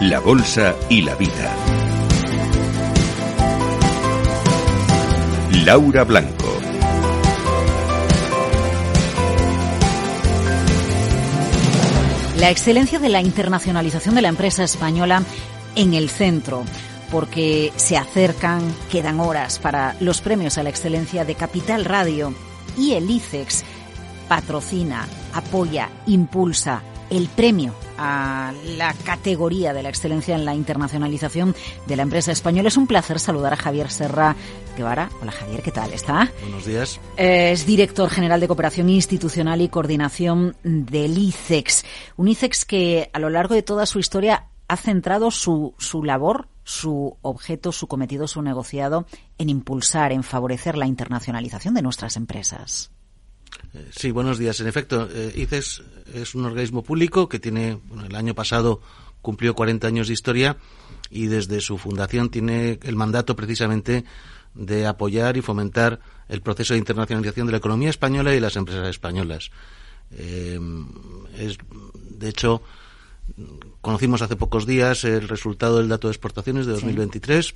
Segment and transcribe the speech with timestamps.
[0.00, 1.54] La Bolsa y la Vida.
[5.66, 6.46] Laura Blanco.
[12.38, 15.22] La excelencia de la internacionalización de la empresa española
[15.74, 16.64] en el centro
[17.12, 22.32] porque se acercan, quedan horas para los premios a la excelencia de Capital Radio
[22.78, 23.64] y el ICEX
[24.28, 31.54] patrocina, apoya, impulsa el premio a la categoría de la excelencia en la internacionalización
[31.86, 32.68] de la empresa española.
[32.68, 34.36] Es un placer saludar a Javier Serra
[34.76, 35.10] Guevara.
[35.20, 35.92] Hola Javier, ¿qué tal?
[35.92, 36.30] ¿Está?
[36.42, 37.00] Buenos días.
[37.16, 41.84] Es director general de Cooperación Institucional y Coordinación del ICEX.
[42.16, 46.48] Un ICEX que a lo largo de toda su historia ha centrado su, su labor
[46.66, 49.06] su objeto, su cometido, su negociado
[49.38, 52.90] en impulsar, en favorecer la internacionalización de nuestras empresas.
[53.74, 54.60] Eh, sí, buenos días.
[54.60, 55.82] En efecto, eh, ICES
[56.14, 58.80] es un organismo público que tiene, bueno, el año pasado
[59.22, 60.56] cumplió 40 años de historia
[61.10, 64.04] y desde su fundación tiene el mandato precisamente
[64.54, 68.56] de apoyar y fomentar el proceso de internacionalización de la economía española y de las
[68.56, 69.50] empresas españolas.
[70.12, 70.58] Eh,
[71.38, 71.58] es,
[71.92, 72.62] de hecho,
[73.80, 77.54] conocimos hace pocos días el resultado del dato de exportaciones de 2023.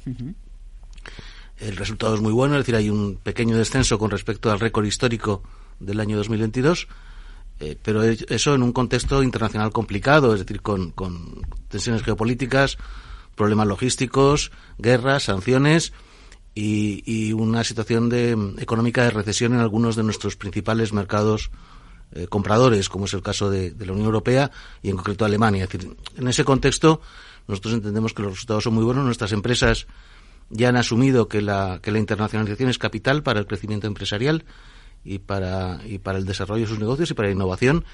[1.58, 4.86] El resultado es muy bueno, es decir, hay un pequeño descenso con respecto al récord
[4.86, 5.42] histórico
[5.80, 6.86] del año 2022,
[7.60, 12.78] eh, pero eso en un contexto internacional complicado, es decir, con, con tensiones geopolíticas,
[13.34, 15.92] problemas logísticos, guerras, sanciones
[16.54, 21.50] y, una situación de, económica de recesión en algunos de nuestros principales mercados
[22.12, 24.50] eh, compradores, como es el caso de, de, la Unión Europea
[24.82, 25.64] y en concreto Alemania.
[25.64, 27.00] Es decir, en ese contexto
[27.46, 29.04] nosotros entendemos que los resultados son muy buenos.
[29.04, 29.86] Nuestras empresas
[30.50, 34.44] ya han asumido que la, que la internacionalización es capital para el crecimiento empresarial
[35.04, 37.84] y para, y para el desarrollo de sus negocios y para la innovación.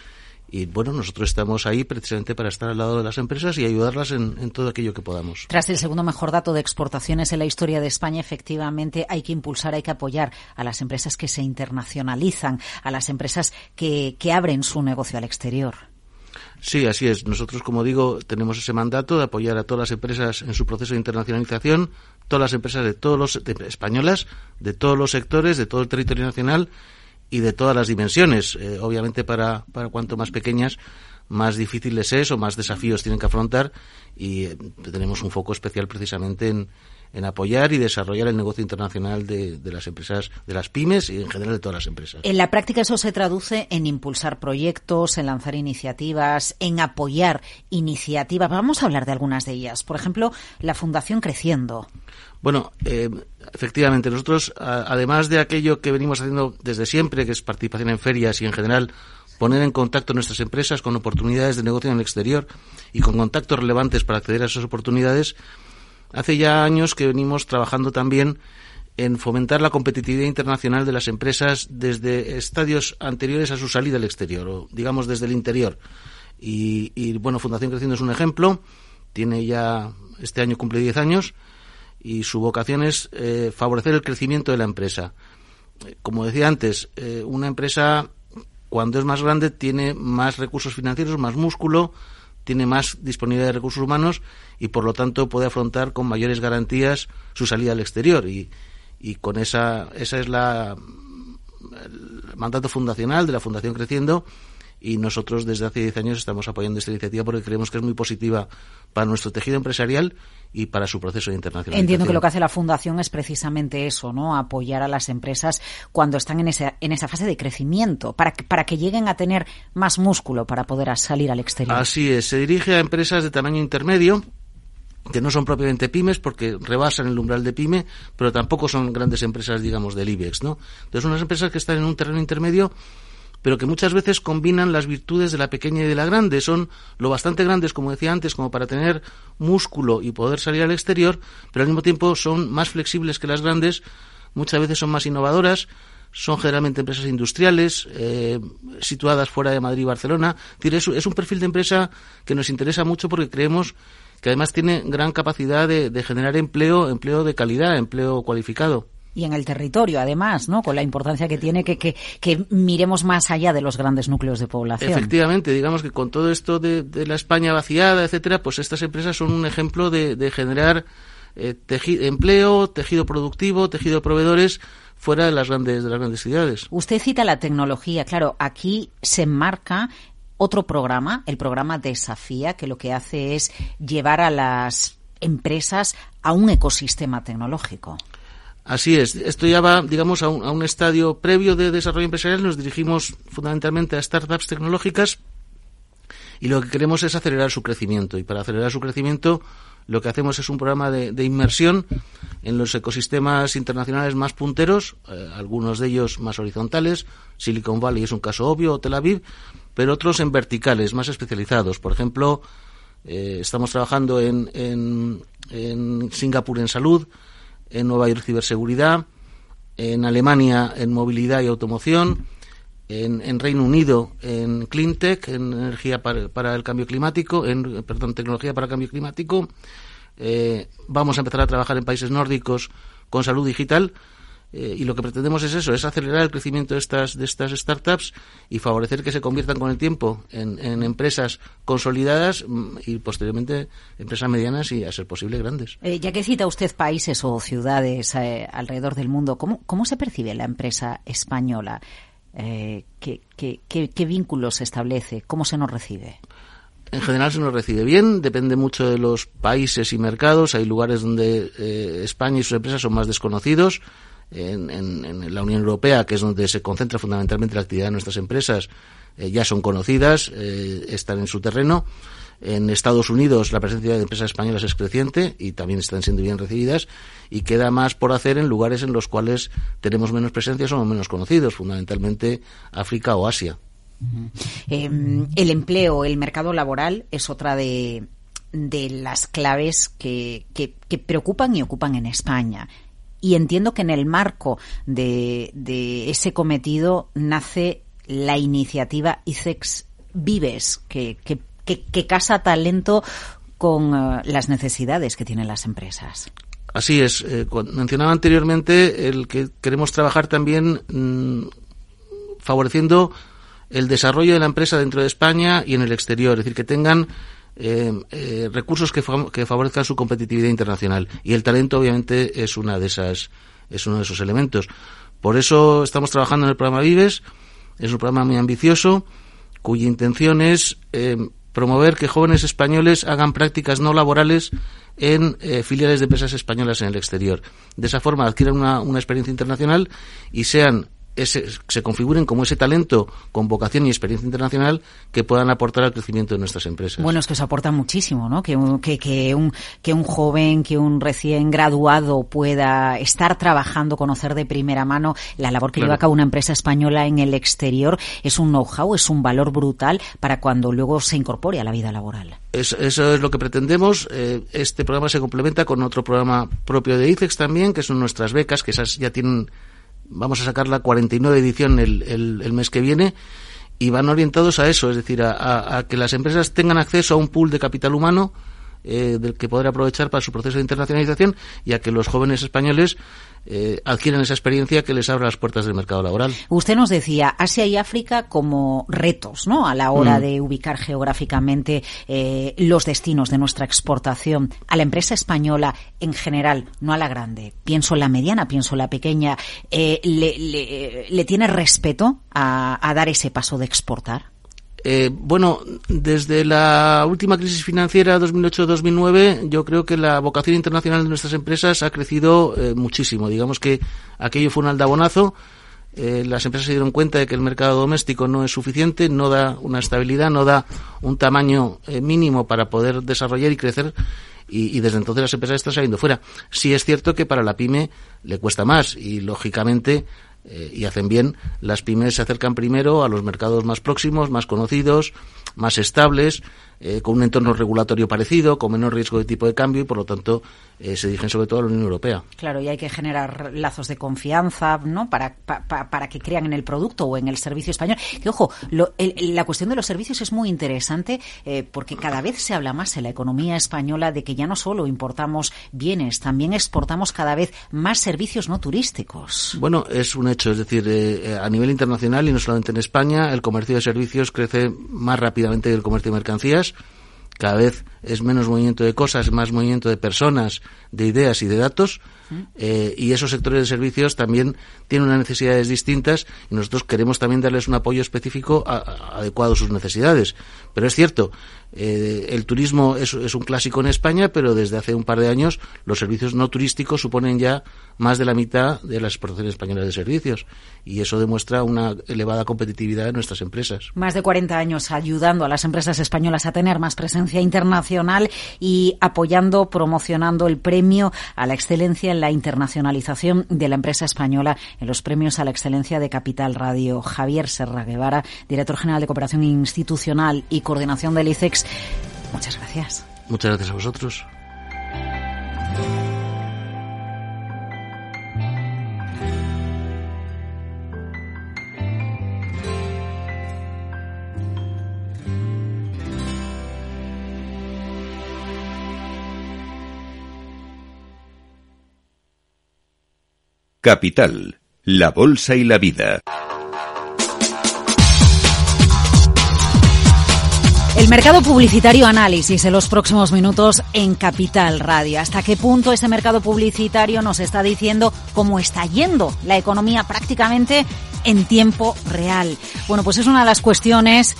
[0.48, 4.12] Y bueno, nosotros estamos ahí precisamente para estar al lado de las empresas y ayudarlas
[4.12, 5.46] en, en, todo aquello que podamos.
[5.48, 9.32] Tras el segundo mejor dato de exportaciones en la historia de España, efectivamente hay que
[9.32, 14.32] impulsar, hay que apoyar a las empresas que se internacionalizan, a las empresas que, que
[14.32, 15.74] abren su negocio al exterior.
[16.60, 17.26] Sí, así es.
[17.26, 20.94] Nosotros, como digo, tenemos ese mandato de apoyar a todas las empresas en su proceso
[20.94, 21.90] de internacionalización,
[22.28, 24.26] todas las empresas de todos los de, españolas,
[24.60, 26.68] de todos los sectores, de todo el territorio nacional
[27.30, 28.56] y de todas las dimensiones.
[28.60, 30.78] Eh, obviamente, para, para cuanto más pequeñas,
[31.28, 33.72] más difíciles es o más desafíos tienen que afrontar
[34.16, 34.56] y eh,
[34.90, 36.68] tenemos un foco especial precisamente en,
[37.12, 41.22] en apoyar y desarrollar el negocio internacional de, de, las empresas, de las pymes y
[41.22, 42.20] en general de todas las empresas.
[42.22, 48.50] En la práctica eso se traduce en impulsar proyectos, en lanzar iniciativas, en apoyar iniciativas.
[48.50, 49.84] Vamos a hablar de algunas de ellas.
[49.84, 51.86] Por ejemplo, la Fundación Creciendo.
[52.42, 53.10] Bueno, eh,
[53.52, 57.98] efectivamente, nosotros, a, además de aquello que venimos haciendo desde siempre, que es participación en
[57.98, 58.92] ferias y en general
[59.38, 62.46] poner en contacto nuestras empresas con oportunidades de negocio en el exterior
[62.92, 65.36] y con contactos relevantes para acceder a esas oportunidades,
[66.12, 68.38] hace ya años que venimos trabajando también
[68.96, 74.04] en fomentar la competitividad internacional de las empresas desde estadios anteriores a su salida al
[74.04, 75.78] exterior, o digamos desde el interior.
[76.38, 78.60] Y, y bueno, Fundación Creciendo es un ejemplo,
[79.12, 81.34] tiene ya, este año cumple 10 años,
[82.00, 85.12] y su vocación es eh, favorecer el crecimiento de la empresa.
[86.02, 88.10] Como decía antes, eh, una empresa
[88.68, 91.92] cuando es más grande tiene más recursos financieros, más músculo,
[92.46, 94.22] tiene más disponibilidad de recursos humanos
[94.60, 98.28] y por lo tanto puede afrontar con mayores garantías su salida al exterior.
[98.28, 98.48] Y,
[99.00, 100.76] y con esa esa es la
[101.84, 104.24] el mandato fundacional de la Fundación Creciendo
[104.86, 107.94] y nosotros desde hace 10 años estamos apoyando esta iniciativa porque creemos que es muy
[107.94, 108.46] positiva
[108.92, 110.14] para nuestro tejido empresarial
[110.52, 111.80] y para su proceso de internacionalización.
[111.80, 114.36] Entiendo que lo que hace la Fundación es precisamente eso, ¿no?
[114.36, 115.60] Apoyar a las empresas
[115.90, 119.16] cuando están en esa, en esa fase de crecimiento, para que, para que lleguen a
[119.16, 119.44] tener
[119.74, 121.76] más músculo para poder salir al exterior.
[121.76, 124.22] Así es, se dirige a empresas de tamaño intermedio,
[125.12, 129.24] que no son propiamente pymes porque rebasan el umbral de pyme, pero tampoco son grandes
[129.24, 130.58] empresas, digamos, del IBEX, ¿no?
[130.84, 132.70] Entonces, unas empresas que están en un terreno intermedio
[133.46, 136.40] pero que muchas veces combinan las virtudes de la pequeña y de la grande.
[136.40, 139.02] Son lo bastante grandes, como decía antes, como para tener
[139.38, 141.20] músculo y poder salir al exterior,
[141.52, 143.84] pero al mismo tiempo son más flexibles que las grandes,
[144.34, 145.68] muchas veces son más innovadoras,
[146.10, 148.40] son generalmente empresas industriales eh,
[148.80, 150.34] situadas fuera de Madrid y Barcelona.
[150.60, 151.88] Es, un perfil de empresa
[152.24, 153.76] que nos interesa mucho porque creemos
[154.20, 159.24] que además tiene gran capacidad de, de generar empleo, empleo de calidad, empleo cualificado y
[159.24, 160.62] en el territorio, además, ¿no?
[160.62, 164.38] Con la importancia que tiene que, que, que, miremos más allá de los grandes núcleos
[164.38, 164.92] de población.
[164.92, 169.16] Efectivamente, digamos que con todo esto de, de la España vaciada, etcétera, pues estas empresas
[169.16, 170.84] son un ejemplo de, de generar
[171.34, 171.56] eh,
[172.02, 174.60] empleo, tejido productivo, tejido de proveedores
[174.96, 176.66] fuera de las grandes de las grandes ciudades.
[176.68, 179.88] Usted cita la tecnología, claro, aquí se enmarca
[180.36, 186.32] otro programa, el programa Desafía, que lo que hace es llevar a las empresas a
[186.32, 187.96] un ecosistema tecnológico.
[188.66, 189.14] Así es.
[189.14, 192.42] Esto ya va, digamos, a un, a un, estadio previo de desarrollo empresarial.
[192.42, 195.20] Nos dirigimos fundamentalmente a startups tecnológicas
[196.40, 198.18] y lo que queremos es acelerar su crecimiento.
[198.18, 199.40] Y para acelerar su crecimiento,
[199.86, 201.86] lo que hacemos es un programa de, de inmersión
[202.42, 207.06] en los ecosistemas internacionales más punteros, eh, algunos de ellos más horizontales.
[207.36, 209.22] Silicon Valley es un caso obvio, o Tel Aviv,
[209.74, 211.78] pero otros en verticales, más especializados.
[211.78, 212.42] Por ejemplo,
[213.04, 217.06] eh, estamos trabajando en, en, en Singapur en salud,
[217.78, 219.06] en Nueva York ciberseguridad,
[219.76, 222.26] en Alemania en movilidad y automoción,
[222.88, 228.54] en, Reino Unido en cleantech, en energía para, para, el cambio climático, en perdón, tecnología
[228.54, 229.48] para el cambio climático.
[230.16, 232.70] Eh, vamos a empezar a trabajar en países nórdicos
[233.10, 233.92] con salud digital
[234.56, 237.50] eh, y lo que pretendemos es eso, es acelerar el crecimiento de estas, de estas
[237.52, 238.14] startups
[238.48, 243.68] y favorecer que se conviertan con el tiempo en, en empresas consolidadas mm, y posteriormente
[243.98, 245.78] empresas medianas y, a ser posible, grandes.
[245.82, 249.98] Eh, ya que cita usted países o ciudades eh, alrededor del mundo, ¿cómo, ¿cómo se
[249.98, 251.82] percibe la empresa española?
[252.32, 255.22] Eh, ¿qué, qué, qué, qué vínculos se establece?
[255.26, 256.18] ¿Cómo se nos recibe?
[256.92, 260.54] en general se nos recibe bien, depende mucho de los países y mercados.
[260.54, 263.80] Hay lugares donde eh, España y sus empresas son más desconocidos,
[264.30, 268.16] en, en, la Unión Europea, que es donde se concentra fundamentalmente la actividad de nuestras
[268.16, 268.68] empresas,
[269.18, 271.84] eh, ya son conocidas, eh, están en su terreno.
[272.42, 276.36] En Estados Unidos la presencia de empresas españolas es creciente y también están siendo bien
[276.36, 276.86] recibidas
[277.30, 281.08] y queda más por hacer en lugares en los cuales tenemos menos presencia, somos menos
[281.08, 282.42] conocidos, fundamentalmente
[282.72, 283.58] África o Asia.
[284.68, 284.90] Eh,
[285.34, 288.06] el empleo, el mercado laboral es otra de,
[288.52, 290.44] las claves que
[291.06, 292.68] preocupan y ocupan en España
[293.20, 295.50] y entiendo que en el marco de,
[296.08, 303.02] ese cometido nace la iniciativa ICEX Vives, que, que, que, que casa talento
[303.58, 306.30] con uh, las necesidades que tienen las empresas.
[306.72, 307.22] Así es.
[307.22, 311.48] Eh, mencionaba anteriormente el que queremos trabajar también mmm,
[312.38, 313.12] favoreciendo
[313.70, 316.64] el desarrollo de la empresa dentro de España y en el exterior, es decir, que
[316.64, 317.08] tengan
[317.56, 321.08] eh, eh, recursos que, fa que, favorezcan su competitividad internacional.
[321.22, 323.30] Y el talento, obviamente, es una de esas,
[323.70, 324.68] es uno de esos elementos.
[325.20, 327.22] Por eso estamos trabajando en el programa Vives.
[327.78, 329.04] Es un programa muy ambicioso,
[329.62, 331.16] cuya intención es eh,
[331.52, 334.50] promover que jóvenes españoles hagan prácticas no laborales
[334.98, 337.42] en eh, filiales de empresas españolas en el exterior.
[337.76, 339.88] De esa forma adquieran una, una experiencia internacional
[340.32, 345.50] y sean ese, se configuren como ese talento con vocación y experiencia internacional que puedan
[345.50, 347.02] aportar al crecimiento de nuestras empresas.
[347.02, 348.42] Bueno, es que se aporta muchísimo, ¿no?
[348.42, 349.52] Que, que, que, un,
[349.82, 355.50] que un joven, que un recién graduado pueda estar trabajando, conocer de primera mano la
[355.50, 355.88] labor que claro.
[355.88, 359.50] lleva a cabo una empresa española en el exterior, es un know-how, es un valor
[359.50, 362.36] brutal para cuando luego se incorpore a la vida laboral.
[362.52, 364.08] Es, eso es lo que pretendemos.
[364.10, 368.32] Eh, este programa se complementa con otro programa propio de ICEX también, que son nuestras
[368.32, 369.50] becas, que esas ya tienen
[370.08, 373.14] vamos a sacar la 49 edición el, el, el mes que viene
[373.78, 377.16] y van orientados a eso, es decir, a, a, que las empresas tengan acceso a
[377.16, 378.32] un pool de capital humano
[378.84, 381.34] eh, del que poder aprovechar para su proceso de internacionalización
[381.64, 382.96] y a que los jóvenes españoles
[383.46, 386.34] eh, adquieren esa experiencia que les abra las puertas del mercado laboral.
[386.48, 389.66] Usted nos decía Asia y África como retos, ¿no?
[389.66, 390.22] A la hora mm.
[390.22, 396.66] de ubicar geográficamente eh, los destinos de nuestra exportación a la empresa española en general,
[396.80, 397.52] no a la grande.
[397.64, 399.36] Pienso en la mediana, pienso en la pequeña.
[399.70, 404.35] Eh, le, le, ¿Le tiene respeto a, a dar ese paso de exportar?
[404.88, 411.08] Eh, bueno, desde la última crisis financiera 2008-2009, yo creo que la vocación internacional de
[411.08, 413.28] nuestras empresas ha crecido eh, muchísimo.
[413.28, 413.80] Digamos que
[414.16, 415.34] aquello fue un aldabonazo.
[415.96, 419.28] Eh, las empresas se dieron cuenta de que el mercado doméstico no es suficiente, no
[419.28, 420.66] da una estabilidad, no da
[421.02, 423.92] un tamaño eh, mínimo para poder desarrollar y crecer.
[424.48, 426.20] Y, y, desde entonces las empresas están saliendo fuera.
[426.50, 427.90] Sí es cierto que para la pyme
[428.22, 430.06] le cuesta más y, lógicamente,
[430.48, 434.46] eh, y hacen bien, las pymes se acercan primero a los mercados más próximos, más
[434.46, 435.12] conocidos,
[435.54, 436.42] más estables,
[436.78, 439.96] eh, con un entorno regulatorio parecido, con menos riesgo de tipo de cambio y, por
[439.96, 440.42] lo tanto,
[440.78, 442.22] eh, se dirigen sobre todo a la Unión Europea.
[442.36, 445.08] Claro, y hay que generar lazos de confianza, ¿no?
[445.08, 447.96] Para, para que crean en el producto o en el servicio español.
[448.22, 452.52] Que, ojo, la cuestión de los servicios es muy interesante eh, porque cada vez se
[452.52, 457.12] habla más en la economía española de que ya no solo importamos bienes, también exportamos
[457.12, 459.56] cada vez más servicios no turísticos.
[459.58, 460.50] Bueno, es un hecho.
[460.50, 460.86] Es decir,
[461.40, 465.70] a nivel internacional y no solamente en España, el comercio de servicios crece más rápidamente
[465.70, 466.65] que el comercio de mercancías
[467.38, 471.56] cada vez es menos movimiento de cosas, más movimiento de personas, de ideas y de
[471.56, 472.00] datos,
[472.56, 474.56] eh, y esos sectores de servicios también
[474.88, 479.70] tienen unas necesidades distintas y nosotros queremos también darles un apoyo específico adecuado a sus
[479.70, 480.34] necesidades.
[480.74, 481.30] Pero es cierto,
[481.76, 485.60] eh, el turismo es, un clásico en España, pero desde hace un par de años
[485.84, 487.62] los servicios no turísticos suponen ya
[487.98, 490.46] más de la mitad de las exportaciones españolas de servicios
[490.84, 493.90] y eso demuestra una elevada competitividad de nuestras empresas.
[493.94, 498.96] Más de 40 años ayudando a las empresas españolas a tener más presencia internacional y
[499.00, 504.86] apoyando, promocionando el premio a la excelencia en la internacionalización de la empresa española en
[504.86, 507.02] los premios a la excelencia de Capital Radio.
[507.02, 511.65] Javier Serra Guevara, director general de Cooperación Institucional y Coordinación del ICEX.
[512.32, 513.04] Muchas gracias.
[513.28, 514.26] Muchas gracias a vosotros.
[533.86, 536.20] Capital, la Bolsa y la Vida.
[540.96, 545.20] El mercado publicitario análisis en los próximos minutos en Capital Radio.
[545.20, 550.86] ¿Hasta qué punto ese mercado publicitario nos está diciendo cómo está yendo la economía prácticamente
[551.24, 552.56] en tiempo real?
[552.88, 554.36] Bueno, pues es una de las cuestiones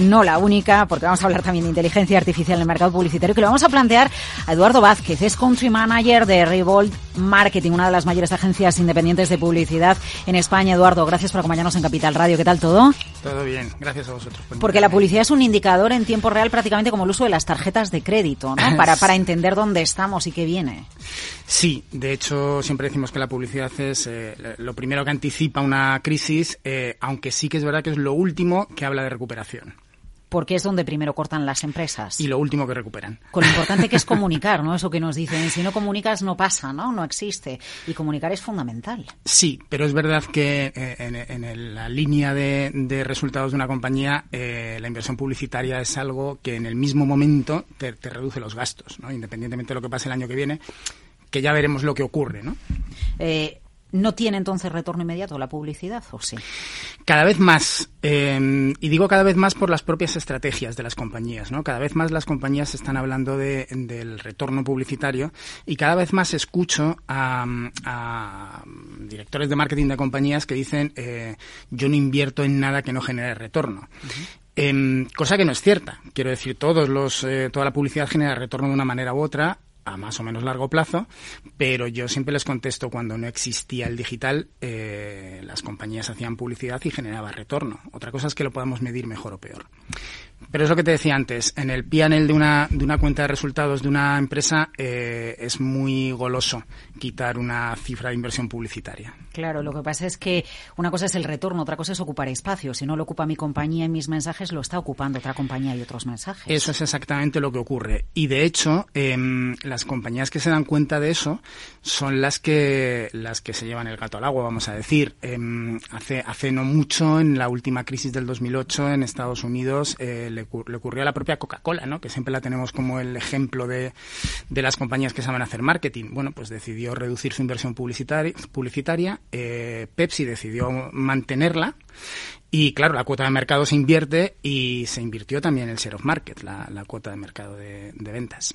[0.00, 3.34] no la única, porque vamos a hablar también de inteligencia artificial en el mercado publicitario,
[3.34, 4.10] que lo vamos a plantear
[4.46, 9.28] a Eduardo Vázquez, es Country Manager de Revolt Marketing, una de las mayores agencias independientes
[9.28, 10.74] de publicidad en España.
[10.74, 12.36] Eduardo, gracias por acompañarnos en Capital Radio.
[12.36, 12.92] ¿Qué tal todo?
[13.22, 14.40] Todo bien, gracias a vosotros.
[14.58, 17.44] Porque la publicidad es un indicador en tiempo real prácticamente como el uso de las
[17.44, 18.76] tarjetas de crédito, ¿no?
[18.76, 20.84] Para, para entender dónde estamos y qué viene.
[21.46, 26.00] Sí, de hecho siempre decimos que la publicidad es eh, lo primero que anticipa una
[26.02, 29.74] crisis, eh, aunque sí que es verdad que es lo último que habla de recuperación
[30.30, 32.18] porque es donde primero cortan las empresas.
[32.20, 33.20] Y lo último que recuperan.
[33.30, 34.74] Con lo importante que es comunicar, ¿no?
[34.74, 36.92] Eso que nos dicen, si no comunicas no pasa, ¿no?
[36.92, 37.58] No existe.
[37.86, 39.04] Y comunicar es fundamental.
[39.24, 44.78] Sí, pero es verdad que eh, en, la línea de, resultados de una compañía, eh,
[44.80, 49.00] la inversión publicitaria es algo que en el mismo momento te, te reduce los gastos,
[49.00, 49.10] ¿no?
[49.10, 50.60] Independientemente de lo que pase el año que viene,
[51.30, 52.56] que ya veremos lo que ocurre, ¿no?
[53.18, 53.60] Eh,
[53.92, 56.36] ¿No tiene entonces retorno inmediato la publicidad o sí?
[57.04, 60.94] Cada vez más, em, y digo cada vez más por las propias estrategias de las
[60.94, 61.64] compañías, ¿no?
[61.64, 65.32] Cada vez más las compañías están hablando de, del retorno publicitario
[65.66, 68.62] y cada vez más escucho a,
[69.00, 71.36] directores de marketing de compañías que dicen eh,
[71.70, 73.88] yo no invierto en nada que no genere retorno.
[74.56, 76.00] Em, cosa que no es cierta.
[76.12, 79.58] Quiero decir, todos los, eh, toda la publicidad genera retorno de una manera u otra
[79.84, 81.06] a más o menos largo plazo,
[81.56, 86.80] pero yo siempre les contesto cuando no existía el digital, eh, las compañías hacían publicidad
[86.84, 87.80] y generaba retorno.
[87.92, 89.66] Otra cosa es que lo podamos medir mejor o peor.
[90.50, 93.22] Pero es lo que te decía antes, en el PNL de una, de una cuenta
[93.22, 96.64] de resultados de una empresa eh, es muy goloso
[97.00, 99.12] quitar una cifra de inversión publicitaria.
[99.32, 100.44] Claro, lo que pasa es que
[100.76, 102.74] una cosa es el retorno, otra cosa es ocupar espacio.
[102.74, 105.82] Si no lo ocupa mi compañía en mis mensajes, lo está ocupando otra compañía y
[105.82, 106.44] otros mensajes.
[106.46, 108.04] Eso es exactamente lo que ocurre.
[108.14, 111.40] Y de hecho, em, las compañías que se dan cuenta de eso
[111.82, 115.16] son las que, las que se llevan el gato al agua, vamos a decir.
[115.22, 120.28] Em, hace, hace no mucho, en la última crisis del 2008 en Estados Unidos, eh,
[120.30, 122.00] le, ocurrió a la propia Coca-Cola, ¿no?
[122.00, 123.92] que siempre la tenemos como el ejemplo de,
[124.50, 126.10] de las compañías que saben hacer marketing.
[126.12, 131.76] Bueno, pues decidió reducir su inversión publicitaria, publicitaria eh, Pepsi decidió mantenerla
[132.50, 136.04] y claro, la cuota de mercado se invierte y se invirtió también el share of
[136.04, 138.54] market, la, cuota de mercado de, de ventas.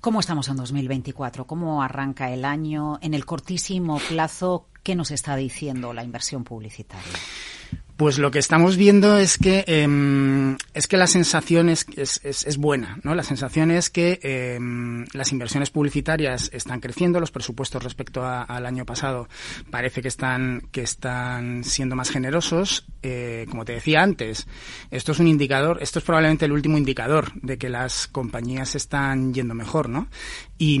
[0.00, 1.46] ¿Cómo estamos en 2024?
[1.46, 4.68] ¿Cómo arranca el año en el cortísimo plazo?
[4.84, 7.12] ¿Qué nos está diciendo la inversión publicitaria?
[7.96, 12.98] Pues lo que estamos viendo es que em, es que la sensación es, es, buena,
[13.02, 13.14] ¿no?
[13.14, 18.84] La sensación es que em, las inversiones publicitarias están creciendo, los presupuestos respecto al año
[18.84, 19.28] pasado
[19.70, 22.84] parece que están que están siendo más generosos.
[23.02, 24.46] Eh, como te decía antes,
[24.90, 29.32] esto es un indicador, esto es probablemente el último indicador de que las compañías están
[29.32, 30.08] yendo mejor, ¿no?
[30.58, 30.76] Y,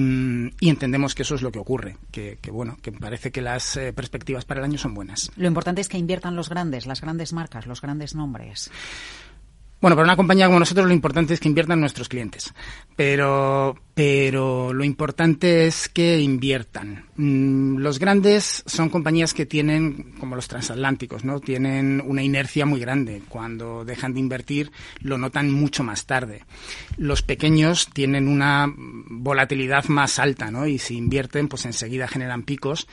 [0.60, 4.44] entendemos que eso es lo que ocurre, que, bueno, que parece que las eh, perspectivas
[4.44, 5.30] para el año son buenas.
[5.36, 8.70] Lo importante es que inviertan los grandes, las grandes marcas, los grandes nombres.
[9.78, 12.54] Bueno, para una compañía como nosotros lo importante es que inviertan nuestros clientes,
[12.96, 17.04] pero, pero lo importante es que inviertan.
[17.16, 21.40] Mm, los grandes son compañías que tienen, como los transatlánticos, ¿no?
[21.40, 23.20] Tienen una inercia muy grande.
[23.28, 26.44] Cuando dejan de invertir lo notan mucho más tarde.
[26.96, 30.66] Los pequeños tienen una volatilidad más alta, ¿no?
[30.66, 32.88] Y si invierten, pues enseguida generan picos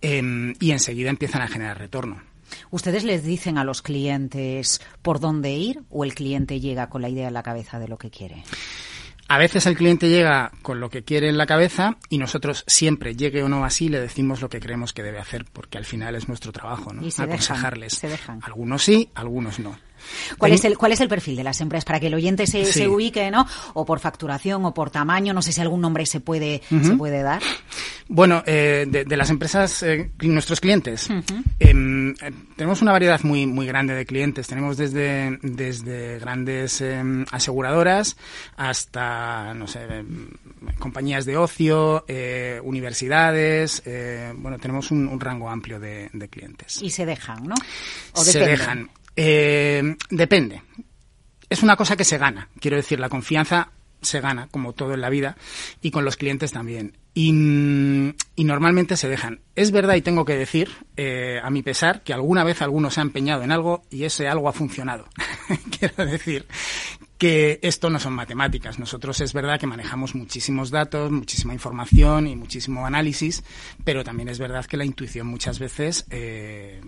[0.00, 2.27] em, y enseguida empiezan a generar retorno.
[2.70, 7.08] ¿Ustedes les dicen a los clientes por dónde ir o el cliente llega con la
[7.08, 8.44] idea en la cabeza de lo que quiere?
[9.30, 13.14] A veces el cliente llega con lo que quiere en la cabeza y nosotros siempre,
[13.14, 16.14] llegue o no así, le decimos lo que creemos que debe hacer, porque al final
[16.14, 17.06] es nuestro trabajo, ¿no?
[17.06, 18.02] Y se Aconsejarles.
[18.42, 19.78] Algunos sí, algunos no.
[20.38, 21.84] ¿Cuál es, el, ¿Cuál es el perfil de las empresas?
[21.84, 23.46] Para que el oyente se, se, ubique, ¿no?
[23.74, 27.22] O por facturación o por tamaño, no sé si algún nombre se puede, se puede
[27.22, 27.42] dar.
[28.10, 31.08] Bueno, eh, de, las empresas, eh, nuestros clientes,
[31.60, 31.74] eh,
[32.56, 34.46] tenemos una variedad muy, muy grande de clientes.
[34.46, 38.16] Tenemos desde, desde grandes em, aseguradoras
[38.56, 40.30] hasta, no sé, em,
[40.78, 42.06] compañías de ocio,
[42.62, 43.82] universidades.
[44.36, 46.80] bueno, tenemos un, rango amplio de, clientes.
[46.80, 47.54] Y se dejan, ¿no?
[48.14, 48.88] se dejan.
[50.10, 50.62] Depende.
[51.50, 52.48] Es una cosa que se gana.
[52.60, 55.36] Quiero decir, la confianza se gana, como todo en la vida,
[55.82, 56.96] y con los clientes también.
[57.14, 57.32] Y,
[58.36, 59.40] normalmente se dejan.
[59.56, 63.00] Es verdad y tengo que decir, eh, a mi pesar, que alguna vez alguno se
[63.00, 65.08] ha empeñado en algo y ese algo ha funcionado.
[65.78, 66.46] Quiero decir
[67.18, 68.78] que esto no son matemáticas.
[68.78, 73.42] Nosotros es verdad que manejamos muchísimos datos, muchísima información y muchísimo análisis,
[73.84, 76.80] pero también es verdad que la intuición muchas veces eh,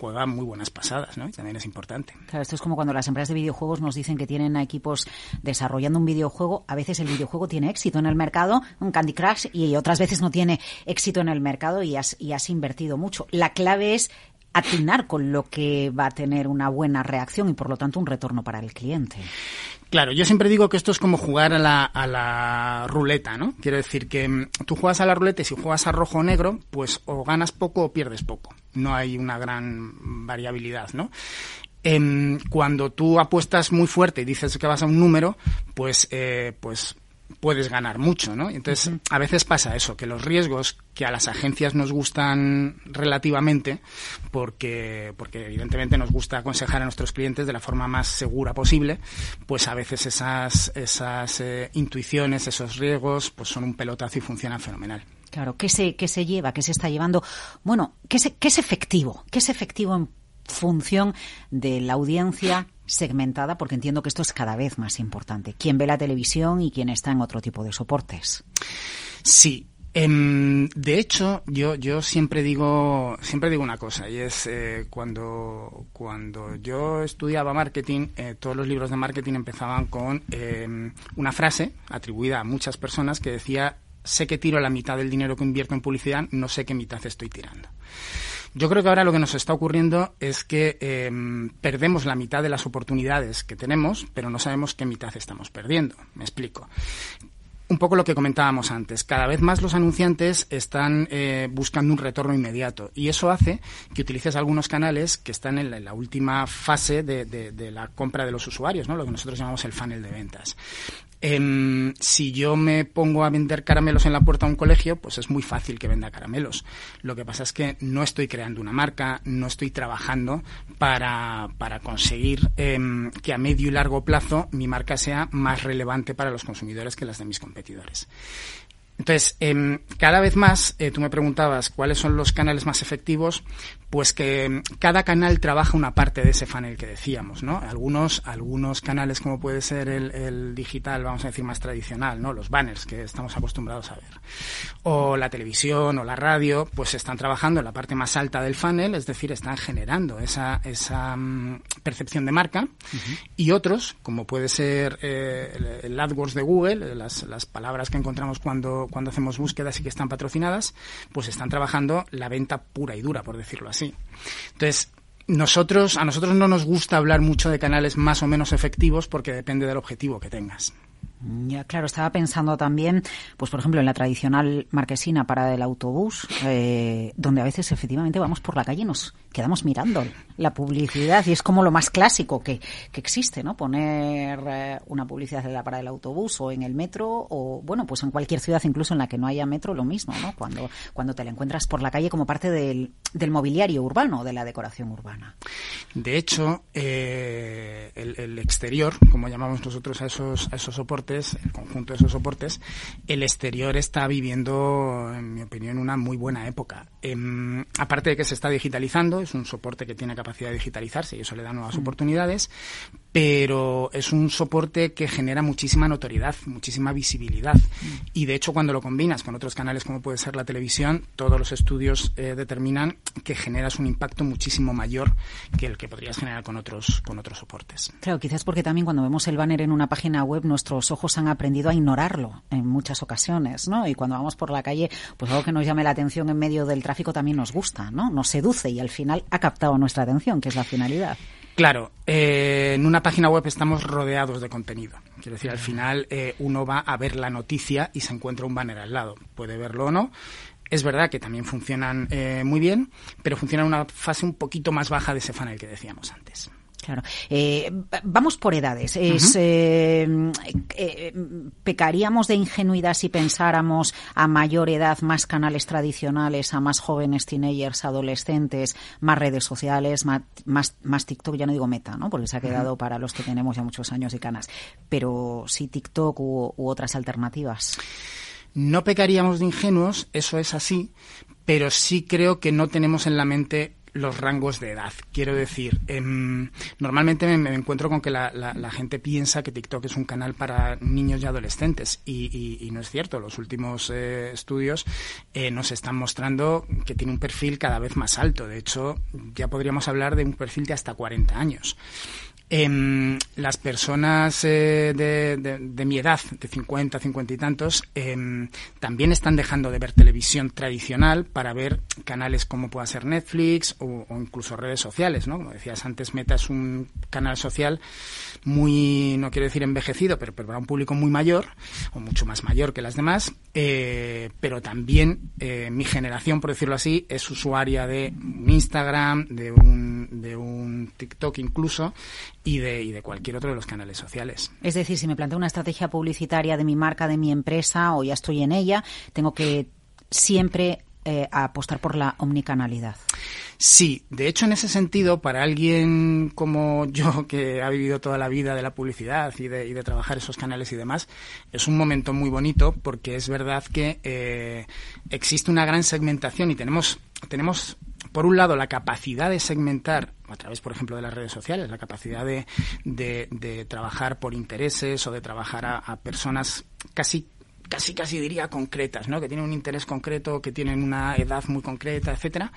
[0.00, 1.28] juega muy buenas pasadas, ¿no?
[1.28, 2.14] Y también es importante.
[2.26, 5.06] Claro, esto es como cuando las empresas de videojuegos nos dicen que tienen equipos
[5.42, 6.64] desarrollando un videojuego.
[6.68, 10.22] A veces el videojuego tiene éxito en el mercado, un Candy Crush, y otras veces
[10.22, 13.26] no tiene éxito en el mercado y has, y has invertido mucho.
[13.30, 14.10] La clave es
[14.58, 18.06] atinar con lo que va a tener una buena reacción y por lo tanto un
[18.06, 19.16] retorno para el cliente.
[19.90, 23.54] Claro, yo siempre digo que esto es como jugar a la, a la ruleta, ¿no?
[23.60, 26.22] Quiero decir que mm, tú juegas a la ruleta y si juegas a rojo o
[26.22, 28.54] negro, pues o ganas poco o pierdes poco.
[28.74, 31.10] No hay una gran variabilidad, ¿no?
[31.84, 35.36] Em, cuando tú apuestas muy fuerte y dices que vas a un número,
[35.74, 36.96] pues, eh, pues
[37.40, 38.50] puedes ganar mucho, ¿no?
[38.50, 43.80] Entonces, a veces pasa eso, que los riesgos que a las agencias nos gustan relativamente,
[44.30, 48.98] porque, porque evidentemente nos gusta aconsejar a nuestros clientes de la forma más segura posible,
[49.46, 54.60] pues a veces esas, esas eh, intuiciones, esos riesgos, pues son un pelotazo y funcionan
[54.60, 55.02] fenomenal.
[55.30, 56.52] Claro, ¿qué se, qué se lleva?
[56.52, 57.22] ¿Qué se está llevando?
[57.62, 59.24] Bueno, ¿qué, se, ¿qué es efectivo?
[59.30, 60.08] ¿Qué es efectivo en
[60.44, 61.14] función
[61.50, 65.54] de la audiencia segmentada, porque entiendo que esto es cada vez más importante.
[65.58, 68.44] ¿Quién ve la televisión y quién está en otro tipo de soportes?
[69.22, 74.86] Sí, em, de hecho, yo, yo siempre digo, siempre digo una cosa, y es eh,
[74.88, 81.32] cuando, cuando yo estudiaba marketing, eh, todos los libros de marketing empezaban con em, una
[81.32, 85.44] frase atribuida a muchas personas que decía sé que tiro la mitad del dinero que
[85.44, 87.68] invierto en publicidad, no sé qué mitad estoy tirando.
[88.56, 92.42] Yo creo que ahora lo que nos está ocurriendo es que em, perdemos la mitad
[92.42, 95.94] de las oportunidades que tenemos, pero no sabemos qué mitad estamos perdiendo.
[96.14, 96.66] Me explico
[97.68, 99.04] un poco lo que comentábamos antes.
[99.04, 103.60] Cada vez más los anunciantes están eh, buscando un retorno inmediato y eso hace
[103.92, 108.32] que utilices algunos canales que están en la, última fase de, de, la compra de
[108.32, 108.96] los usuarios, ¿no?
[108.96, 110.56] lo que nosotros llamamos el funnel de ventas.
[111.20, 115.18] Em, si yo me pongo a vender caramelos en la puerta de un colegio, pues
[115.18, 116.64] es muy fácil que venda caramelos.
[117.02, 120.42] Lo que pasa es que no estoy creando una marca, no estoy trabajando
[120.78, 126.14] para, para conseguir em, que a medio y largo plazo mi marca sea más relevante
[126.14, 128.08] para los consumidores que las de mis competidores.
[128.98, 133.44] Entonces, em, cada vez más, eh, tú me preguntabas cuáles son los canales más efectivos,
[133.90, 137.58] pues que em, cada canal trabaja una parte de ese funnel que decíamos, ¿no?
[137.58, 142.32] Algunos, algunos canales como puede ser el, el, digital, vamos a decir más tradicional, ¿no?
[142.32, 144.20] Los banners que estamos acostumbrados a ver.
[144.82, 148.54] O la televisión o la radio, pues están trabajando en la parte más alta del
[148.54, 152.68] funnel, es decir, están generando esa, esa um, percepción de marca.
[153.36, 158.38] Y otros, como puede ser eh, el, AdWords de Google, las, las palabras que encontramos
[158.38, 160.74] cuando cuando, hacemos búsquedas y que están patrocinadas,
[161.12, 163.94] pues están trabajando la venta pura y dura, por decirlo así.
[164.52, 164.92] Entonces,
[165.26, 169.32] nosotros, a nosotros no nos gusta hablar mucho de canales más o menos efectivos porque
[169.32, 170.72] depende del objetivo que tengas.
[171.48, 173.02] Ya, claro, estaba pensando también,
[173.36, 178.18] pues por ejemplo, en la tradicional marquesina para el autobús, eh, donde a veces efectivamente
[178.18, 180.04] vamos por la calle y nos quedamos mirando
[180.36, 182.60] la publicidad y es como lo más clásico que,
[182.92, 183.56] que existe, ¿no?
[183.56, 188.10] Poner eh, una publicidad de la autobús o en el metro o, bueno, pues en
[188.10, 190.34] cualquier ciudad incluso en la que no haya metro, lo mismo, ¿no?
[190.36, 194.32] Cuando, cuando te la encuentras por la calle como parte del, del mobiliario urbano, de
[194.32, 195.36] la decoración urbana.
[195.94, 201.92] De hecho, eh, el, exterior, como llamamos nosotros a esos, a esos soportes, el conjunto
[201.92, 202.60] de esos soportes,
[203.06, 206.86] el exterior está viviendo, en mi opinión, una muy buena época.
[207.02, 207.14] Eh,
[207.78, 211.20] aparte de que se está digitalizando, es un soporte que tiene capacidad de digitalizarse y
[211.20, 211.80] eso le da nuevas mm.
[211.80, 212.50] oportunidades,
[213.12, 217.56] pero es un soporte que genera muchísima notoriedad, muchísima visibilidad.
[218.12, 221.38] Y de hecho, cuando lo combinas con otros canales como puede ser la televisión, todos
[221.38, 225.12] los estudios eh, determinan que generas un impacto muchísimo mayor
[225.58, 227.92] que el que podrías generar con otros, con otros soportes.
[228.00, 231.28] Claro, quizás porque también cuando vemos el banner en una página web, nuestros ojos han
[231.28, 233.86] aprendido a ignorarlo en muchas ocasiones, ¿no?
[233.86, 236.66] Y cuando vamos por la calle, pues algo que nos llame la atención en medio
[236.66, 238.10] del tráfico también nos gusta, ¿no?
[238.10, 241.16] Nos seduce y al final ha captado nuestra atención, que es la finalidad.
[241.54, 244.98] Claro, eh, en una página web estamos rodeados de contenido.
[245.22, 248.54] Quiero decir, al final eh, uno va a ver la noticia y se encuentra un
[248.54, 249.14] banner al lado.
[249.34, 250.10] Puede verlo o no.
[250.68, 252.90] Es verdad que también funcionan eh, muy bien,
[253.22, 256.50] pero funcionan en una fase un poquito más baja de ese funnel que decíamos antes.
[256.86, 257.02] Claro.
[257.30, 257.72] Eh,
[258.04, 258.94] vamos por edades.
[258.94, 260.06] Es, eh,
[260.76, 261.12] eh,
[261.64, 267.84] ¿Pecaríamos de ingenuidad si pensáramos a mayor edad más canales tradicionales, a más jóvenes, teenagers,
[267.84, 271.34] adolescentes, más redes sociales, más, más, TikTok?
[271.34, 272.08] Ya no digo meta, ¿no?
[272.08, 274.48] porque se ha quedado para los que tenemos ya muchos años y canas.
[274.88, 277.78] Pero sí TikTok u otras alternativas.
[278.54, 280.92] No pecaríamos de ingenuos, eso es así,
[281.44, 284.92] pero sí creo que no tenemos en la mente los rangos de edad.
[285.12, 288.30] Quiero decir, em, normalmente me, encuentro con que la,
[288.70, 293.20] gente piensa que TikTok es un canal para niños y adolescentes y, no es cierto.
[293.20, 294.84] Los últimos eh, estudios
[295.32, 298.46] eh, nos están mostrando que tiene un perfil cada vez más alto.
[298.46, 299.00] De hecho,
[299.34, 301.76] ya podríamos hablar de un perfil de hasta 40 años.
[302.48, 309.34] Eh, las personas eh, de, mi edad, de 50, 50 y tantos, em, también están
[309.34, 314.78] dejando de ver televisión tradicional para ver canales como pueda ser Netflix o, incluso redes
[314.78, 315.38] sociales, ¿no?
[315.38, 317.80] Como decías antes, Meta es un canal social
[318.46, 321.46] muy, no quiero decir envejecido, pero, pero para un público muy mayor,
[321.92, 326.76] o mucho más mayor que las demás, eh, pero también eh, mi generación, por decirlo
[326.76, 331.92] así, es usuaria de un Instagram, de un, de un TikTok incluso,
[332.44, 334.52] y de, y de cualquier otro de los canales sociales.
[334.62, 338.04] Es decir, si me planteo una estrategia publicitaria de mi marca, de mi empresa, o
[338.04, 339.66] ya estoy en ella, tengo que
[340.08, 342.96] siempre eh, apostar por la omnicanalidad.
[343.58, 348.28] Sí, de hecho en ese sentido, para alguien como yo que ha vivido toda la
[348.28, 351.08] vida de la publicidad y de, y de trabajar esos canales y demás,
[351.52, 354.66] es un momento muy bonito porque es verdad que eh,
[355.10, 357.78] existe una gran segmentación y tenemos, tenemos
[358.12, 361.70] por un lado, la capacidad de segmentar a través, por ejemplo, de las redes sociales,
[361.70, 362.46] la capacidad de,
[362.84, 366.64] de, trabajar por intereses o de trabajar a, a, personas
[366.94, 367.28] casi
[367.68, 369.20] casi casi diría concretas, ¿no?
[369.20, 372.52] Que tienen un interés concreto, que tienen una edad muy concreta, etcétera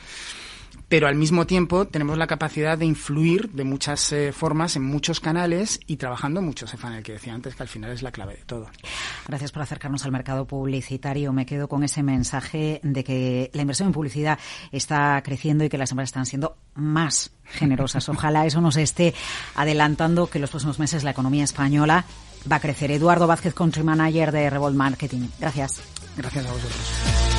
[0.89, 5.19] pero al mismo tiempo tenemos la capacidad de influir de muchas eh, formas en muchos
[5.19, 8.36] canales y trabajando mucho ese funnel que decía antes, que al final es la clave
[8.36, 8.67] de todo.
[9.28, 11.32] Gracias por acercarnos al mercado publicitario.
[11.32, 14.39] Me quedo con ese mensaje de que la inversión en publicidad
[14.71, 18.10] está creciendo y que las empresas están siendo más generosas.
[18.10, 19.13] Ojalá eso nos esté
[19.56, 22.06] adelantando que en los próximos meses la economía española
[22.52, 22.89] va a crecer.
[22.89, 25.28] Eduardo Vázquez, Country Manager de Revolt Marketing.
[25.39, 25.84] Gracias.
[26.17, 27.38] Gracias a vosotros.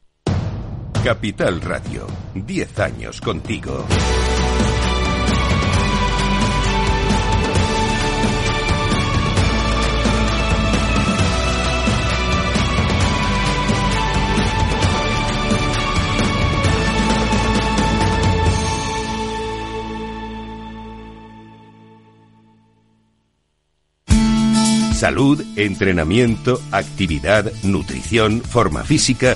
[1.03, 3.83] Capital Radio, 10 años contigo.
[24.93, 29.35] Salud, entrenamiento, actividad, nutrición, forma física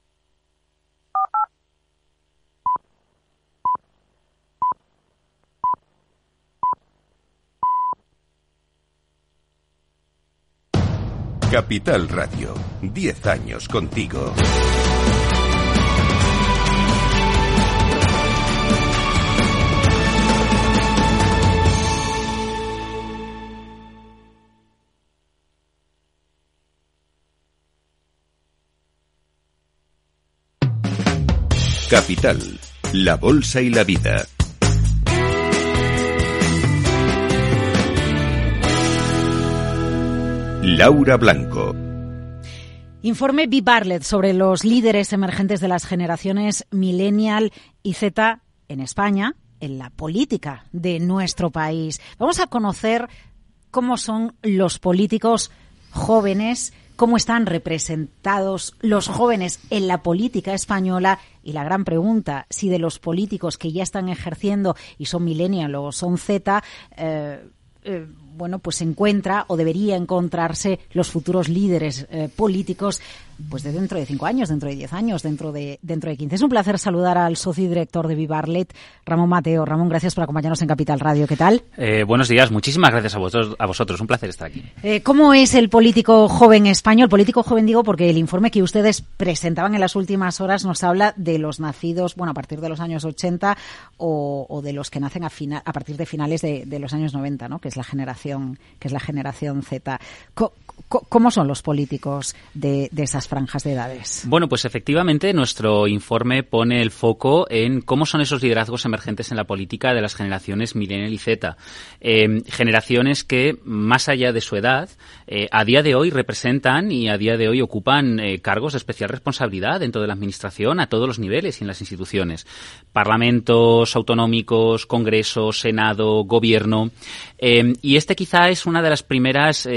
[11.51, 14.33] Capital Radio, 10 años contigo.
[31.89, 32.39] Capital,
[32.93, 34.25] la Bolsa y la Vida.
[40.77, 41.75] Laura Blanco.
[43.01, 43.59] Informe B.
[43.61, 47.51] Bartlett sobre los líderes emergentes de las generaciones millennial
[47.83, 51.99] y Z en España, en la política de nuestro país.
[52.17, 53.09] Vamos a conocer
[53.69, 55.51] cómo son los políticos
[55.91, 62.69] jóvenes, cómo están representados los jóvenes en la política española y la gran pregunta, si
[62.69, 66.63] de los políticos que ya están ejerciendo y son millennial o son Z,
[66.95, 67.45] eh,
[67.83, 73.01] eh, bueno, pues se encuentra o debería encontrarse los futuros líderes eh, políticos
[73.49, 76.35] pues de dentro de cinco años, dentro de diez años, dentro de, dentro de quince.
[76.35, 78.73] Es un placer saludar al socio y director de Vivarlet,
[79.05, 79.65] Ramón Mateo.
[79.65, 81.27] Ramón, gracias por acompañarnos en Capital Radio.
[81.27, 81.63] ¿Qué tal?
[81.77, 83.99] Eh, buenos días, muchísimas gracias a vosotros, a vosotros.
[84.01, 84.63] Un placer estar aquí.
[84.83, 87.09] Eh, ¿Cómo es el político joven español?
[87.09, 91.13] Político joven digo porque el informe que ustedes presentaban en las últimas horas nos habla
[91.17, 93.57] de los nacidos, bueno, a partir de los años 80
[93.97, 97.13] o, de los que nacen a, final, a partir de finales de, de, los años
[97.13, 97.59] 90, ¿no?
[97.59, 99.99] Que es la generación, que es la generación Z.
[100.87, 104.23] ¿Cómo son los políticos de, esas franjas de edades?
[104.27, 109.37] Bueno, pues efectivamente nuestro informe pone el foco en cómo son esos liderazgos emergentes en
[109.37, 111.55] la política de las generaciones millennial y Z.
[112.01, 114.89] Eh, generaciones que, más allá de su edad,
[115.27, 118.77] eh, a día de hoy representan y a día de hoy ocupan eh, cargos de
[118.77, 122.45] especial responsabilidad dentro de la Administración a todos los niveles y en las instituciones.
[122.91, 126.91] Parlamentos autonómicos, Congreso, Senado, Gobierno.
[127.39, 129.67] y este quizá es una de las primeras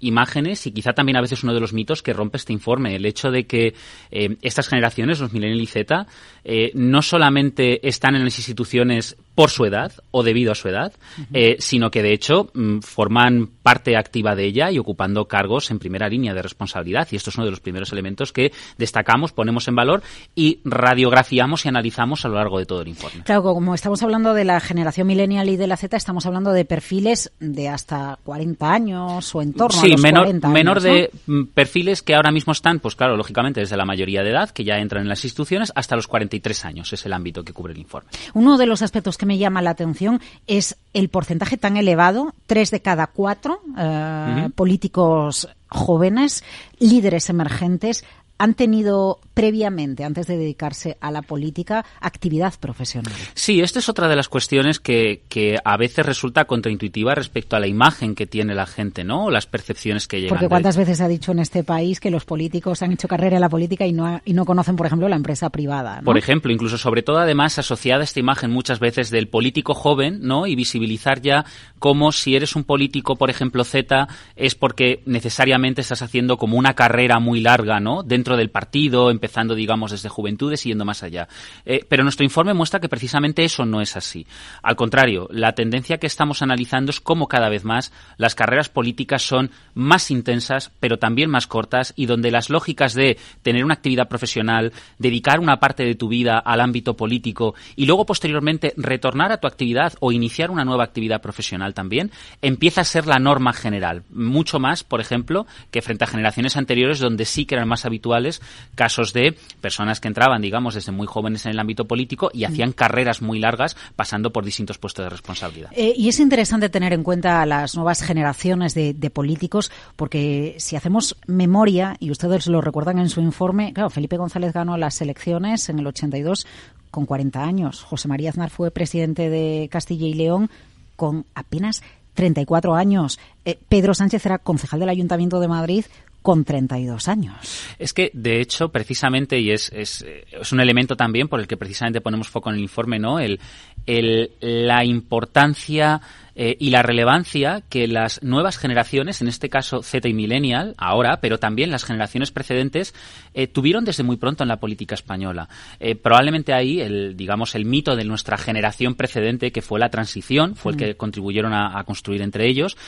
[0.00, 3.06] imágenes y quizá también a veces uno de los mitos que rompe este informe, el
[3.06, 3.74] hecho de que
[4.10, 6.06] eh, estas generaciones, los millennials y Z,
[6.44, 10.92] eh, no solamente están en las instituciones por su edad o debido a su edad,
[11.32, 15.78] eh, sino que de hecho mm, forman parte activa de ella y ocupando cargos en
[15.78, 17.08] primera línea de responsabilidad.
[17.10, 20.02] Y esto es uno de los primeros elementos que destacamos, ponemos en valor
[20.34, 23.22] y radiografiamos y analizamos a lo largo de todo el informe.
[23.24, 26.66] Claro, como estamos hablando de la generación millennial y de la Z, estamos hablando de
[26.66, 31.10] perfiles de hasta 40 años o en torno a los menor, 40 años, menor de
[31.24, 34.64] mm, perfiles que ahora mismo están, pues claro, lógicamente desde la mayoría de edad, que
[34.64, 36.92] ya entran en las instituciones, hasta los 43 años.
[36.92, 38.10] Es el ámbito que cubre el informe.
[38.34, 42.72] Uno de los aspectos que me llama la atención es el porcentaje tan elevado, tres
[42.72, 46.42] de cada cuatro eh, políticos jóvenes,
[46.80, 48.04] líderes emergentes,
[48.40, 53.12] han tenido previamente, antes de dedicarse a la política, actividad profesional.
[53.34, 57.60] Sí, esta es otra de las cuestiones que, que a veces resulta contraintuitiva respecto a
[57.60, 59.26] la imagen que tiene la gente, ¿no?
[59.26, 60.30] O las percepciones que llegan.
[60.30, 63.36] Porque cuántas veces se ha dicho en este país que los políticos han hecho carrera
[63.36, 65.98] en la política y no, y no conocen, por ejemplo, la empresa privada.
[65.98, 66.04] ¿no?
[66.04, 70.46] Por ejemplo, incluso sobre todo además asociada esta imagen muchas veces del político joven, ¿no?
[70.46, 71.44] Y visibilizar ya
[71.78, 76.74] como si eres un político, por ejemplo, Z, es porque necesariamente estás haciendo como una
[76.74, 78.02] carrera muy larga, ¿no?
[78.02, 81.28] Dentro del partido, empezando, digamos, desde juventudes y yendo más allá.
[81.64, 84.26] Eh, pero nuestro informe muestra que precisamente eso no es así.
[84.62, 89.22] Al contrario, la tendencia que estamos analizando es cómo cada vez más las carreras políticas
[89.22, 94.08] son más intensas, pero también más cortas, y donde las lógicas de tener una actividad
[94.08, 99.38] profesional, dedicar una parte de tu vida al ámbito político y luego posteriormente retornar a
[99.38, 102.10] tu actividad o iniciar una nueva actividad profesional también,
[102.42, 104.02] empieza a ser la norma general.
[104.10, 107.84] Mucho más, por ejemplo, que frente a generaciones anteriores donde sí que eran más
[108.74, 112.72] casos de personas que entraban, digamos, desde muy jóvenes en el ámbito político y hacían
[112.72, 115.70] carreras muy largas pasando por distintos puestos de responsabilidad.
[115.72, 121.16] Eh, y es interesante tener en cuenta las nuevas generaciones de, políticos, porque si hacemos
[121.26, 125.80] memoria, y ustedes lo recuerdan en su informe, claro, Felipe González ganó las elecciones en
[125.80, 126.46] el 82
[126.90, 127.82] con 40 años.
[127.82, 130.50] José María Aznar fue presidente de Castilla y León
[130.96, 131.82] con apenas
[132.14, 133.18] 34 años.
[133.44, 135.84] Eh, Pedro Sánchez era concejal del Ayuntamiento de Madrid
[136.22, 137.64] con 32 años.
[137.78, 141.56] Es que, de hecho, precisamente, y es, es, es, un elemento también por el que
[141.56, 143.18] precisamente ponemos foco en el informe, ¿no?
[143.18, 143.40] El,
[143.86, 146.00] el, la importancia
[146.42, 151.20] eh, y la relevancia que las nuevas generaciones, en este caso Z y Millennial, ahora,
[151.20, 152.94] pero también las generaciones precedentes,
[153.34, 155.50] eh, tuvieron desde muy pronto en la política española.
[155.80, 160.56] Eh, probablemente ahí, el, digamos, el mito de nuestra generación precedente, que fue la transición,
[160.56, 162.78] fue el que contribuyeron a, a, construir entre ellos,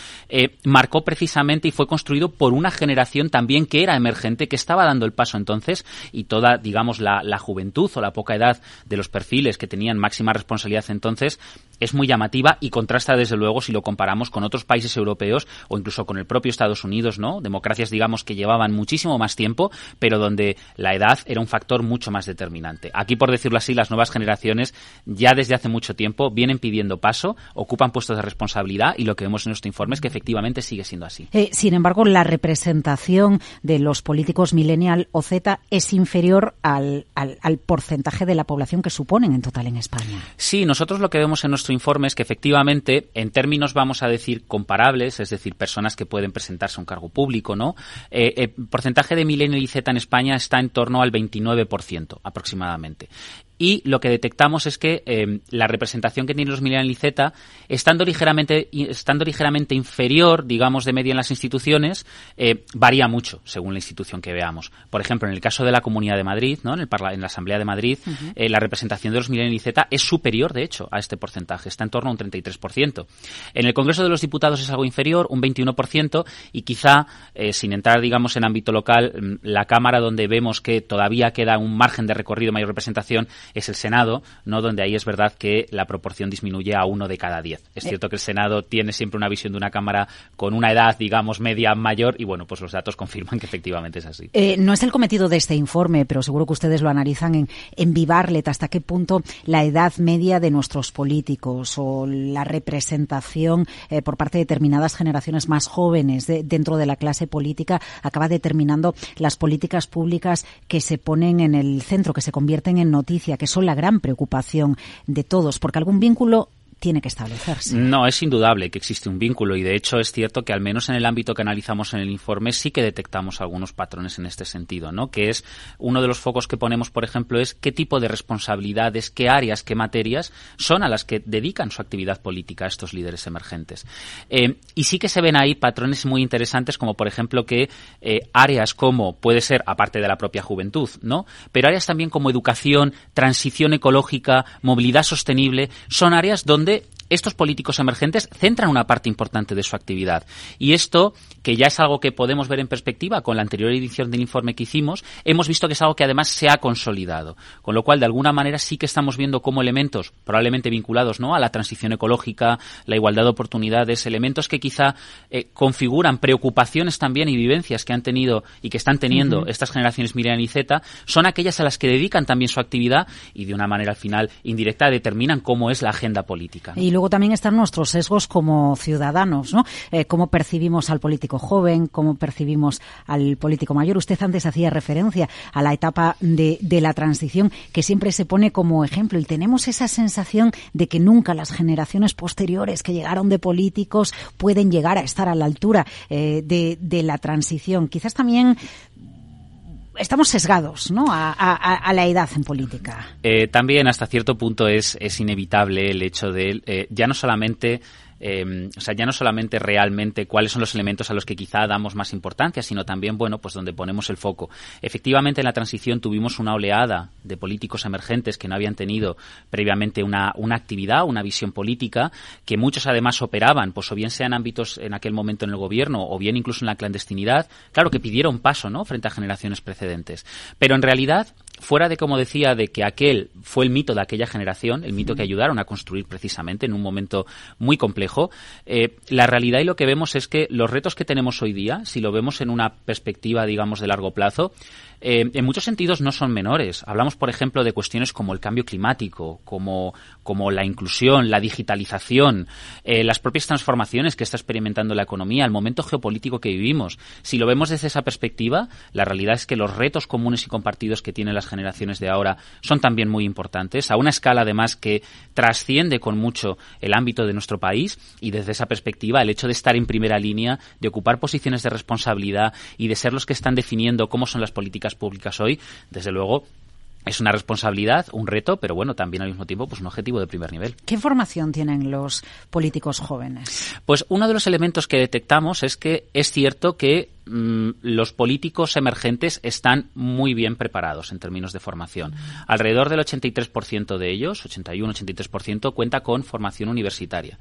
[0.65, 5.05] marcó precisamente y fue construido por una generación también que era emergente, que estaba dando
[5.05, 9.11] el paso entonces, y toda, digamos, la, la juventud o la poca edad de los
[9.11, 11.39] perfiles que tenían máxima responsabilidad entonces,
[11.83, 15.79] es muy llamativa y contrasta desde luego si lo comparamos con otros países europeos o
[15.79, 17.41] incluso con el propio Estados Unidos, ¿no?
[17.41, 22.11] Democracias, digamos, que llevaban muchísimo más tiempo, pero donde la edad era un factor mucho
[22.11, 22.91] más determinante.
[22.95, 24.75] Aquí, por decirlo así, las nuevas generaciones
[25.07, 29.25] ya desde hace mucho tiempo vienen pidiendo paso, ocupan puestos de responsabilidad y lo que
[29.25, 31.29] vemos en nuestro informe es que efectivamente sigue siendo así.
[31.33, 37.39] Eh, sin embargo, la representación de los políticos millennial o Z es inferior al, al,
[37.43, 40.23] al porcentaje de la población que suponen en total en España.
[40.37, 44.09] Sí, nosotros lo que vemos en nuestro informe es que efectivamente, en términos vamos a
[44.09, 47.75] decir comparables, es decir, personas que pueden presentarse a un cargo público, ¿no?
[48.11, 53.09] Eh, el porcentaje de millennial y Z en España está en torno al 29% aproximadamente
[53.63, 57.33] y lo que detectamos es que eh, la representación que tienen los millennials y Z,
[57.69, 62.05] estando ligeramente, estando ligeramente inferior, digamos, de media en las instituciones,
[62.37, 64.73] eh, varía mucho según la institución que veamos.
[64.91, 66.75] Por ejemplo, en el caso de la Comunidad de Madrid, ¿no?
[66.75, 68.33] en, el en la Asamblea de Madrid, uh -huh.
[68.35, 71.69] eh, la representación de los millennials y Z es superior, de hecho, a este porcentaje,
[71.69, 73.07] está en torno a un 33%.
[73.55, 77.73] En el Congreso de los Diputados es algo inferior, un 21%, y quizá, eh, sin
[77.73, 82.09] entrar, digamos, en ámbito local, mm, la Cámara donde vemos que todavía queda un margen
[82.09, 84.63] de recorrido, mayor representación, es el Senado, ¿no?
[84.63, 87.63] donde ahí es verdad que la proporción disminuye a uno de cada diez.
[87.75, 90.97] Es cierto que el Senado tiene siempre una visión de una Cámara con una edad,
[90.99, 94.31] digamos, media mayor y bueno, pues los datos confirman que efectivamente es así.
[94.33, 97.49] Eh, no es el cometido de este informe, pero seguro que ustedes lo analizan en,
[97.77, 104.03] en Vivarlet, hasta qué punto la edad media de nuestros políticos o la representación eh,
[104.03, 108.95] por parte de determinadas generaciones más jóvenes de, dentro de la clase política acaba determinando
[109.17, 113.49] las políticas públicas que se ponen en el centro, que se convierten en noticia, que
[113.49, 114.77] son la gran preocupación
[115.09, 116.49] de todos, porque algún vínculo
[116.83, 117.77] tiene que establecerse.
[117.77, 120.89] No, es indudable que existe un vínculo y de hecho es cierto que al menos
[120.89, 124.45] en el ámbito que analizamos en el informe sí que detectamos algunos patrones en este
[124.45, 125.09] sentido, ¿no?
[125.09, 125.45] Que es
[125.79, 129.63] uno de los focos que ponemos, por ejemplo, es qué tipo de responsabilidades, qué áreas,
[129.63, 133.87] qué materias son a las que dedican su actividad política estos líderes emergentes.
[134.29, 138.23] Eh, y sí que se ven ahí patrones muy interesantes como, por ejemplo, que eh,
[138.33, 141.27] áreas como puede ser, aparte de la propia juventud, ¿no?
[141.53, 146.72] Pero áreas también como educación, transición ecológica, movilidad sostenible, son áreas donde
[147.15, 150.27] estos políticos emergentes centran una parte importante de su actividad.
[150.59, 154.11] Y esto, que ya es algo que podemos ver en perspectiva con la anterior edición
[154.11, 157.37] del informe que hicimos, hemos visto que es algo que además se ha consolidado.
[157.63, 161.35] Con lo cual, de alguna manera, sí que estamos viendo como elementos probablemente vinculados ¿no?
[161.35, 164.95] a la transición ecológica, la igualdad de oportunidades, elementos que quizá
[165.31, 169.51] eh, configuran preocupaciones también y vivencias que han tenido y que están teniendo uh -huh.
[169.51, 173.45] estas generaciones Miriam y Z, son aquellas a las que dedican también su actividad y
[173.45, 176.73] de una manera al final indirecta determinan cómo es la agenda política.
[176.77, 179.65] Y luego también están nuestros sesgos como ciudadanos, ¿no?
[179.91, 183.97] Eh, cómo percibimos al político joven, cómo percibimos al político mayor.
[183.97, 188.53] Usted antes hacía referencia a la etapa de, de, la transición que siempre se pone
[188.53, 193.39] como ejemplo y tenemos esa sensación de que nunca las generaciones posteriores que llegaron de
[193.39, 197.89] políticos pueden llegar a estar a la altura eh, de, de la transición.
[197.89, 198.57] Quizás también
[199.97, 201.07] estamos sesgados ¿no?
[201.09, 203.17] a, la edad en política.
[203.23, 207.81] Eh, también hasta cierto punto es, es inevitable el hecho de eh, ya no solamente
[208.25, 211.67] eh, o sea, ya no solamente realmente cuáles son los elementos a los que quizá
[211.67, 214.49] damos más importancia, sino también, bueno, pues donde ponemos el foco.
[214.81, 219.17] Efectivamente, en la transición tuvimos una oleada de políticos emergentes que no habían tenido
[219.51, 222.13] previamente una, una actividad, una visión política,
[222.45, 226.07] que muchos además operaban, pues o bien sean ámbitos en aquel momento en el gobierno,
[226.09, 230.25] o bien incluso en la clandestinidad, claro que pidieron paso, ¿no?, frente a generaciones precedentes.
[230.59, 231.27] Pero en realidad,
[231.63, 235.15] fuera de, como decía, de que aquel fue el mito de aquella generación, el mito
[235.15, 237.25] que ayudaron a construir precisamente en un momento
[237.59, 238.31] muy complejo,
[238.67, 241.83] eh, la realidad y lo que vemos es que los retos que tenemos hoy día,
[241.85, 244.53] si lo vemos en una perspectiva, digamos, de largo plazo,
[245.03, 246.85] eh, en muchos sentidos no son menores.
[246.87, 249.93] Hablamos, por ejemplo, de cuestiones como el cambio climático, como,
[250.51, 252.47] la inclusión, la digitalización,
[252.85, 256.99] eh, las propias transformaciones que está experimentando la economía, el momento geopolítico que vivimos.
[257.23, 261.03] Si lo vemos desde esa perspectiva, la realidad es que los retos comunes y compartidos
[261.03, 265.03] que tienen las generaciones de ahora son también muy importantes, a una escala además que
[265.35, 269.53] trasciende con mucho el ámbito de nuestro país y desde esa perspectiva el hecho de
[269.53, 273.55] estar en primera línea, de ocupar posiciones de responsabilidad y de ser los que están
[273.55, 276.45] definiendo cómo son las políticas públicas hoy, desde luego
[277.05, 280.27] es una responsabilidad, un reto, pero bueno, también al mismo tiempo pues un objetivo de
[280.27, 280.77] primer nivel.
[280.85, 283.75] ¿Qué formación tienen los políticos jóvenes?
[283.85, 289.41] Pues uno de los elementos que detectamos es que es cierto que los políticos emergentes
[289.43, 292.15] están muy bien preparados en términos de formación.
[292.47, 297.39] Alrededor del 83% de ellos, 81-83%, cuenta con formación universitaria.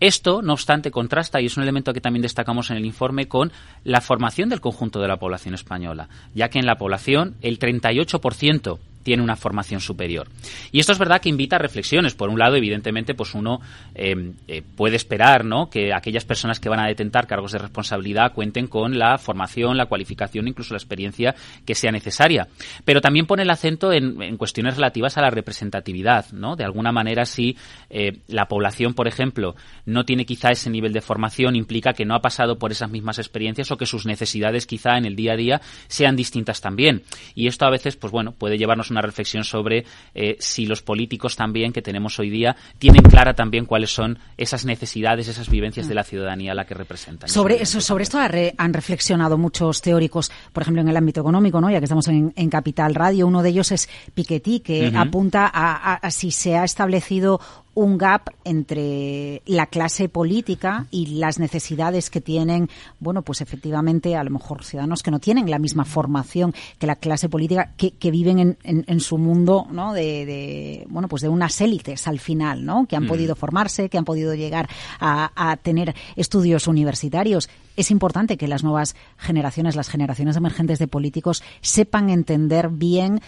[0.00, 3.52] Esto, no obstante, contrasta, y es un elemento que también destacamos en el informe, con
[3.84, 8.78] la formación del conjunto de la población española, ya que en la población el 38%
[9.06, 10.26] tiene una formación superior.
[10.72, 12.16] Y esto es verdad que invita a reflexiones.
[12.16, 13.60] Por un lado, evidentemente, pues uno
[13.94, 15.70] eh, eh, puede esperar ¿no?
[15.70, 19.86] que aquellas personas que van a detentar cargos de responsabilidad cuenten con la formación, la
[19.86, 22.48] cualificación, incluso la experiencia que sea necesaria.
[22.84, 26.30] Pero también pone el acento en, cuestiones relativas a la representatividad.
[26.32, 26.56] ¿no?
[26.56, 27.56] De alguna manera, si
[27.90, 29.54] eh, la población, por ejemplo,
[29.84, 33.18] no tiene quizá ese nivel de formación, implica que no ha pasado por esas mismas
[33.18, 37.02] experiencias o que sus necesidades quizá en el día a día sean distintas también.
[37.34, 41.36] Y esto a veces, pues bueno, puede llevarnos una reflexión sobre eh, si los políticos
[41.36, 45.94] también que tenemos hoy día tienen clara también cuáles son esas necesidades, esas vivencias de
[45.94, 47.28] la ciudadanía a la que representan.
[47.28, 49.05] Sobre eso, sobre esto han reflexionado
[49.38, 51.70] muchos teóricos, por ejemplo, en el ámbito económico, ¿no?
[51.70, 56.30] Ya que estamos en, Capital Radio, uno de ellos es Piketty, que apunta a si
[56.30, 57.40] se ha establecido
[57.76, 62.68] un gap entre la clase política y las necesidades que tienen,
[63.00, 66.96] bueno, pues efectivamente, a lo mejor ciudadanos que no tienen la misma formación que la
[66.96, 69.92] clase política, que, viven en, en, su mundo, ¿no?
[69.92, 72.86] De, bueno, pues de unas élites al final, ¿no?
[72.86, 73.08] Que han mm.
[73.08, 74.68] podido formarse, que han podido llegar
[74.98, 80.88] a, a tener estudios universitarios es importante que las nuevas generaciones, las generaciones emergentes de
[80.88, 83.20] políticos, sepan entender bien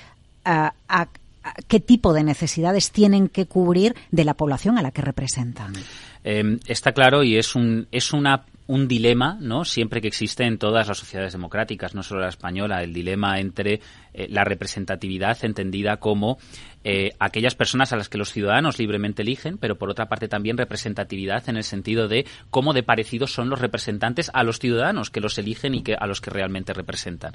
[0.45, 0.73] a,
[1.67, 5.73] qué tipo de necesidades tienen que cubrir de la población a la que representan.
[6.25, 9.65] Eh, está claro y es un, es una un dilema, ¿no?
[9.65, 13.81] Siempre que existe en todas las sociedades democráticas, no solo la española, el dilema entre
[14.19, 16.39] eh, la representatividad entendida como
[16.83, 20.57] eh, aquellas personas a las que los ciudadanos libremente eligen, pero por otra parte también
[20.57, 25.21] representatividad en el sentido de cómo de parecidos son los representantes a los ciudadanos que
[25.21, 27.35] los eligen y que a los que realmente representan.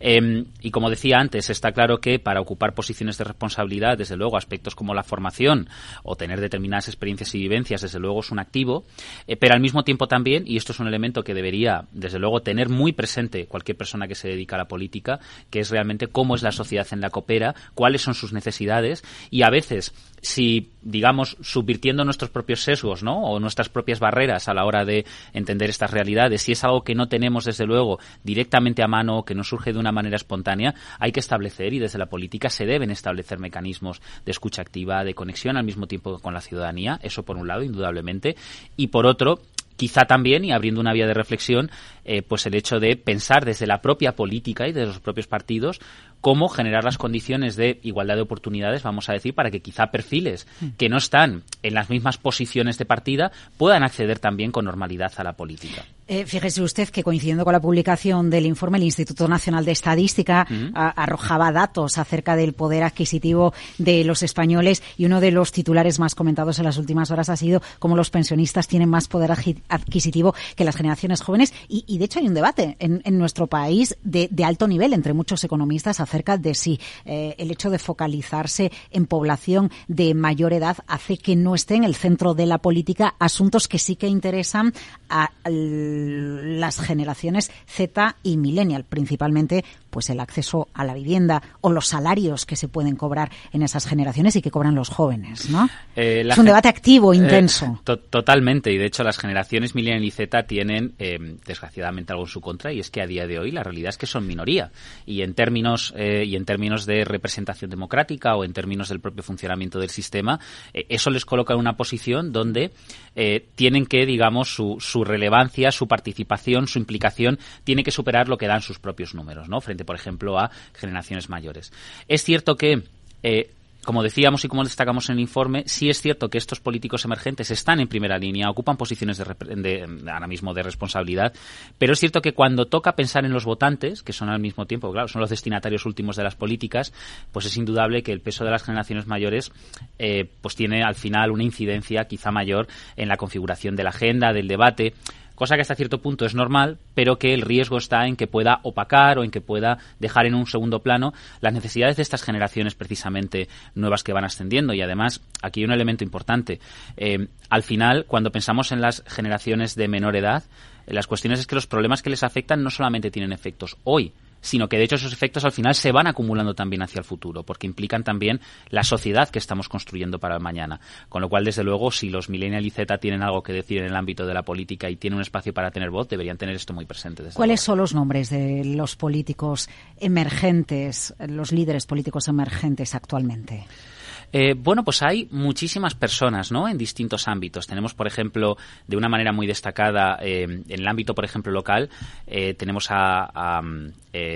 [0.00, 4.36] Em, y como decía antes, está claro que para ocupar posiciones de responsabilidad, desde luego,
[4.36, 5.68] aspectos como la formación
[6.02, 8.86] o tener determinadas experiencias y vivencias, desde luego es un activo,
[9.28, 12.40] eh, pero al mismo tiempo también, y esto es un elemento que debería, desde luego,
[12.40, 15.20] tener muy presente cualquier persona que se dedica a la política,
[15.50, 19.02] que es realmente cómo es la sociedad en la que opera, cuáles son sus necesidades,
[19.30, 19.92] y a veces
[20.24, 23.22] si, digamos, subvirtiendo nuestros propios sesgos, ¿no?
[23.24, 25.04] O nuestras propias barreras a la hora de
[25.34, 29.24] entender estas realidades, si es algo que no tenemos, desde luego, directamente a mano o
[29.24, 32.64] que nos surge de una manera espontánea, hay que establecer y desde la política se
[32.64, 37.22] deben establecer mecanismos de escucha activa, de conexión al mismo tiempo con la ciudadanía, eso
[37.22, 38.36] por un lado, indudablemente,
[38.76, 39.40] y por otro,
[39.76, 41.70] quizá también, y abriendo una vía de reflexión,
[42.04, 45.80] eh, pues el hecho de pensar desde la propia política y de los propios partidos
[46.24, 50.46] cómo generar las condiciones de igualdad de oportunidades, vamos a decir, para que quizá perfiles
[50.62, 50.68] mm.
[50.78, 55.22] que no están en las mismas posiciones de partida puedan acceder también con normalidad a
[55.22, 55.84] la política.
[56.06, 60.46] Eh, fíjese usted que coincidiendo con la publicación del informe, el Instituto Nacional de Estadística
[60.74, 66.14] arrojaba datos acerca del poder adquisitivo de los españoles y uno de los titulares más
[66.14, 69.30] comentados en las últimas horas ha sido cómo los pensionistas tienen más poder
[69.68, 74.28] adquisitivo que las generaciones jóvenes y, de hecho hay un debate en, nuestro país de,
[74.44, 79.70] alto nivel entre muchos economistas acerca de si eh, el hecho de focalizarse en población
[79.88, 83.78] de mayor edad hace que no esté en el centro de la política asuntos que
[83.78, 84.72] sí que interesan
[85.08, 85.30] al
[86.60, 92.46] las generaciones Z y millennial, principalmente pues el acceso a la vivienda o los salarios
[92.46, 95.68] que se pueden cobrar en esas generaciones y que cobran los jóvenes, ¿no?
[95.94, 97.80] Eh, es un debate activo, eh, intenso.
[97.84, 102.40] totalmente, y de hecho las generaciones millennial y Z tienen eh, desgraciadamente algo en su
[102.40, 104.72] contra y es que a día de hoy la realidad es que son minoría
[105.06, 105.94] y en términos
[106.24, 110.38] y en términos de representación democrática o en términos del propio funcionamiento del sistema,
[110.72, 112.72] eso les coloca en una posición donde
[113.54, 118.46] tienen que, digamos, su, su relevancia, su participación, su implicación tiene que superar lo que
[118.46, 119.60] dan sus propios números, ¿no?
[119.60, 121.72] Frente, por ejemplo, a generaciones mayores.
[122.08, 122.82] Es cierto que
[123.22, 123.50] eh,
[123.84, 127.50] como decíamos y como destacamos en el informe, sí es cierto que estos políticos emergentes
[127.50, 131.32] están en primera línea, ocupan posiciones de, ahora mismo de responsabilidad,
[131.78, 134.90] pero es cierto que cuando toca pensar en los votantes, que son al mismo tiempo,
[134.92, 136.92] claro, son los destinatarios últimos de las políticas,
[137.32, 139.52] pues es indudable que el peso de las generaciones mayores
[139.98, 142.66] eh, pues tiene al final una incidencia quizá mayor
[142.96, 144.94] en la configuración de la agenda, del debate.
[145.34, 148.60] Cosa que hasta cierto punto es normal, pero que el riesgo está en que pueda
[148.62, 152.74] opacar o en que pueda dejar en un segundo plano las necesidades de estas generaciones
[152.74, 154.74] precisamente nuevas que van ascendiendo.
[154.74, 156.60] Y además, aquí hay un elemento importante.
[156.96, 160.44] Eh, al final, cuando pensamos en las generaciones de menor edad,
[160.86, 164.12] las cuestiones es que los problemas que les afectan no solamente tienen efectos hoy,
[164.44, 167.42] sino que de hecho esos efectos al final se van acumulando también hacia el futuro,
[167.44, 170.80] porque implican también la sociedad que estamos construyendo para el mañana.
[171.08, 173.86] Con lo cual, desde luego, si los millennials y Z tienen algo que decir en
[173.86, 176.74] el ámbito de la política y tienen un espacio para tener voz, deberían tener esto
[176.74, 177.24] muy presente.
[177.32, 183.66] ¿Cuáles son los nombres de los políticos emergentes, los líderes políticos emergentes actualmente?
[184.36, 186.68] Eh, bueno, pues hay muchísimas personas, ¿no?
[186.68, 187.68] En distintos ámbitos.
[187.68, 188.56] Tenemos, por ejemplo,
[188.88, 191.88] de una manera muy destacada, eh, en el ámbito, por ejemplo, local,
[192.26, 193.62] eh, tenemos a,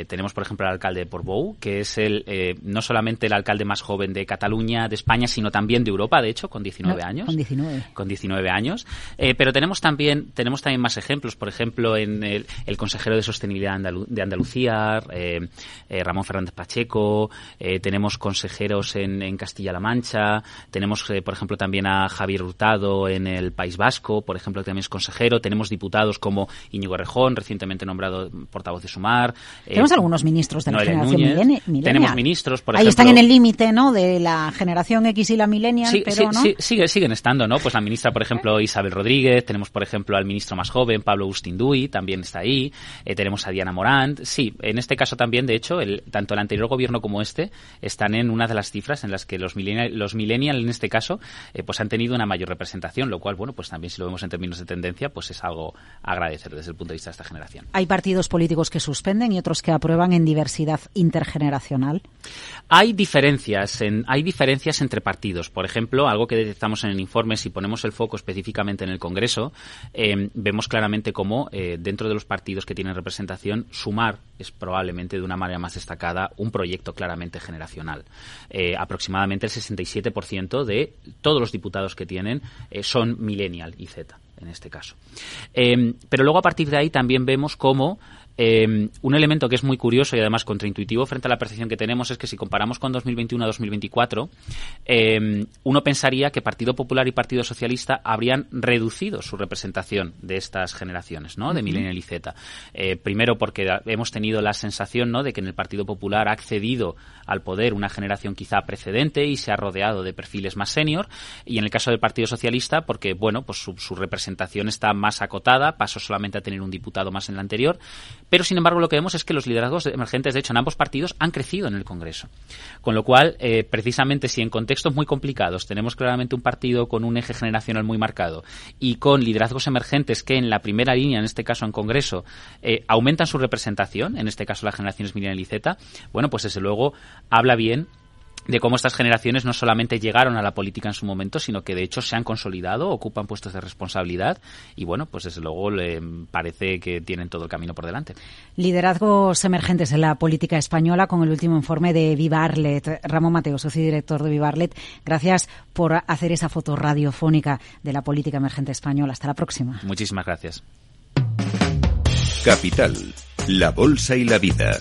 [0.08, 2.24] tenemos, por ejemplo, al alcalde de Portbou, que es el
[2.62, 6.30] no solamente el alcalde más joven de Cataluña, de España, sino también de Europa, de
[6.30, 7.26] hecho, con 19 años.
[7.26, 7.84] Con 19.
[7.94, 8.86] Con 19 años.
[9.16, 11.36] pero tenemos también, tenemos también más ejemplos.
[11.36, 12.46] Por ejemplo, en el,
[12.76, 15.00] consejero de Sostenibilidad de Andalucía,
[15.88, 17.30] Ramón Fernández Pacheco.
[17.80, 19.87] tenemos consejeros en, en Castilla-La Mancha,
[20.70, 24.66] tenemos, eh, por ejemplo, también a Javier Hurtado en el País Vasco, por ejemplo, que
[24.66, 29.34] también es consejero, tenemos diputados como Íñigo Rejón, recientemente nombrado portavoz de Sumar.
[29.66, 33.72] Eh, tenemos algunos ministros de la generación Tenemos ministros, por Ahí están en el límite,
[33.72, 37.58] ¿no?, de la generación X y la millennial, sí, pero sí, sigue, siguen estando, ¿no?
[37.58, 41.24] Pues la ministra, por ejemplo, Isabel Rodríguez, tenemos, por ejemplo, al ministro más joven, Pablo
[41.24, 42.72] Agustín Duy, también está ahí,
[43.04, 46.40] eh, tenemos a Diana Morant, sí, en este caso también, de hecho, el, tanto el
[46.40, 49.77] anterior gobierno como este están en una de las cifras en las que los millennials
[49.90, 51.20] los millennials en este caso
[51.54, 54.22] eh, pues han tenido una mayor representación, lo cual, bueno, pues también si lo vemos
[54.22, 57.12] en términos de tendencia, pues es algo a agradecer desde el punto de vista de
[57.12, 57.66] esta generación.
[57.72, 62.02] ¿Hay partidos políticos que suspenden y otros que aprueban en diversidad intergeneracional?
[62.68, 65.50] Hay diferencias, en, hay diferencias entre partidos.
[65.50, 68.98] Por ejemplo, algo que detectamos en el informe, si ponemos el foco específicamente en el
[68.98, 69.52] Congreso,
[69.94, 75.16] eh, vemos claramente cómo eh, dentro de los partidos que tienen representación, sumar es probablemente
[75.16, 78.04] de una manera más destacada un proyecto claramente generacional.
[78.78, 84.48] aproximadamente el 67% de todos los diputados que tienen eh, son millennial y Z en
[84.48, 84.94] este caso.
[85.52, 87.98] Em, pero luego a partir de ahí también vemos cómo
[88.40, 91.76] Em, un elemento que es muy curioso y además contraintuitivo frente a la percepción que
[91.76, 94.30] tenemos es que si comparamos con 2021 a 2024,
[94.84, 100.72] em, uno pensaría que Partido Popular y Partido Socialista habrían reducido su representación de estas
[100.72, 101.52] generaciones, ¿no?
[101.52, 102.32] De Millennial y Z.
[102.74, 105.24] Eh, primero porque hemos tenido la sensación, ¿no?
[105.24, 106.94] De que en el Partido Popular ha accedido
[107.26, 111.08] al poder una generación quizá precedente y se ha rodeado de perfiles más senior.
[111.44, 115.22] Y en el caso del Partido Socialista, porque, bueno, pues su, su representación está más
[115.22, 117.80] acotada, pasó solamente a tener un diputado más en la anterior
[118.30, 120.76] pero, sin embargo, lo que vemos es que los liderazgos emergentes, de hecho, en ambos
[120.76, 122.28] partidos han crecido en el Congreso.
[122.80, 127.04] Con lo cual, eh, precisamente, si en contextos muy complicados tenemos claramente un partido con
[127.04, 128.44] un eje generacional muy marcado
[128.78, 132.24] y con liderazgos emergentes que en la primera línea, en este caso en Congreso,
[132.62, 135.76] eh, aumentan su representación, en este caso las generaciones millennial y Z,
[136.12, 136.92] bueno, pues desde luego
[137.30, 137.88] habla bien
[138.48, 141.74] de cómo estas generaciones no solamente llegaron a la política en su momento, sino que
[141.74, 144.38] de hecho se han consolidado, ocupan puestos de responsabilidad
[144.74, 148.14] y bueno, pues desde luego le parece que tienen todo el camino por delante.
[148.56, 153.00] Liderazgos emergentes en la política española con el último informe de Vivarlet.
[153.04, 154.74] Ramón Mateo, socio director de Vivarlet,
[155.04, 159.12] gracias por hacer esa foto radiofónica de la política emergente española.
[159.12, 159.80] Hasta la próxima.
[159.84, 160.62] Muchísimas gracias.
[162.44, 162.94] Capital,
[163.46, 164.80] la bolsa y la vida.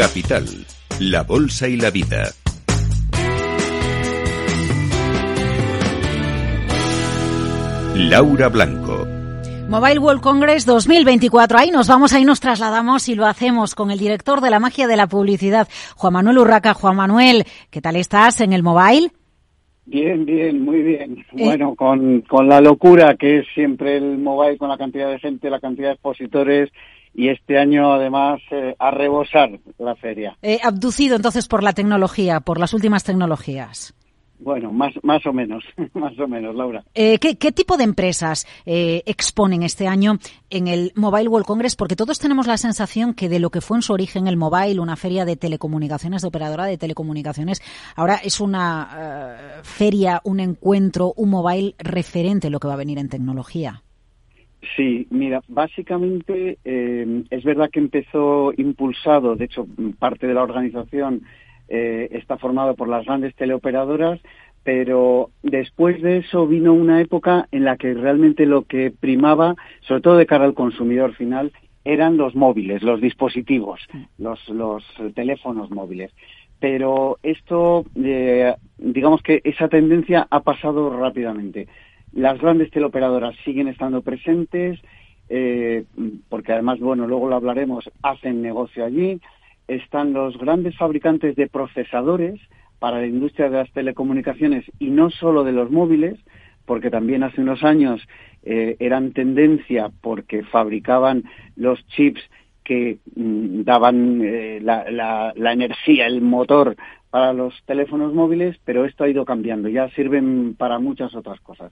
[0.00, 0.46] Capital,
[0.98, 2.30] la Bolsa y la Vida.
[7.94, 9.06] Laura Blanco.
[9.68, 11.58] Mobile World Congress 2024.
[11.58, 14.86] Ahí nos vamos, ahí nos trasladamos y lo hacemos con el director de la magia
[14.86, 16.72] de la publicidad, Juan Manuel Urraca.
[16.72, 19.10] Juan Manuel, ¿qué tal estás en el Mobile?
[19.84, 21.18] Bien, bien, muy bien.
[21.36, 21.44] Eh.
[21.44, 25.50] Bueno, con, con la locura que es siempre el mobile, con la cantidad de gente,
[25.50, 26.70] la cantidad de expositores,
[27.14, 30.36] y este año además eh, a rebosar la feria.
[30.42, 33.94] Eh, abducido entonces por la tecnología, por las últimas tecnologías.
[34.42, 36.82] Bueno, más, más o menos, más o menos, Laura.
[36.94, 41.76] Eh, ¿qué, tipo de empresas eh, exponen este año en el Mobile World Congress?
[41.76, 44.80] Porque todos tenemos la sensación que de lo que fue en su origen el Mobile,
[44.80, 47.60] una feria de telecomunicaciones, de operadora de telecomunicaciones,
[47.96, 53.10] ahora es una feria, un encuentro, un mobile referente lo que va a venir en
[53.10, 53.82] tecnología.
[54.76, 59.66] Sí, mira, básicamente es verdad que empezó impulsado, de hecho,
[59.98, 61.22] parte de la organización
[61.72, 64.20] eh, está formado por las grandes teleoperadoras,
[64.64, 70.02] pero después de eso vino una época en la que realmente lo que primaba, sobre
[70.02, 71.52] todo de cara al consumidor final,
[71.84, 73.80] eran los móviles, los dispositivos,
[74.18, 74.84] los, los
[75.14, 76.12] teléfonos móviles.
[76.58, 81.68] Pero esto, eh, digamos que esa tendencia ha pasado rápidamente.
[82.12, 84.80] Las grandes teleoperadoras siguen estando presentes,
[85.28, 85.84] eh,
[86.28, 89.20] porque además, bueno, luego lo hablaremos, hacen negocio allí
[89.70, 92.40] están los grandes fabricantes de procesadores
[92.80, 96.18] para la industria de las telecomunicaciones y no solo de los móviles,
[96.66, 98.02] porque también hace unos años
[98.42, 101.24] eh, eran tendencia porque fabricaban
[101.56, 102.20] los chips
[102.64, 104.84] que mm, daban eh, la,
[105.36, 106.76] la, energía, el motor
[107.10, 111.70] para los teléfonos móviles, pero esto ha ido cambiando, ya sirven para muchas otras cosas.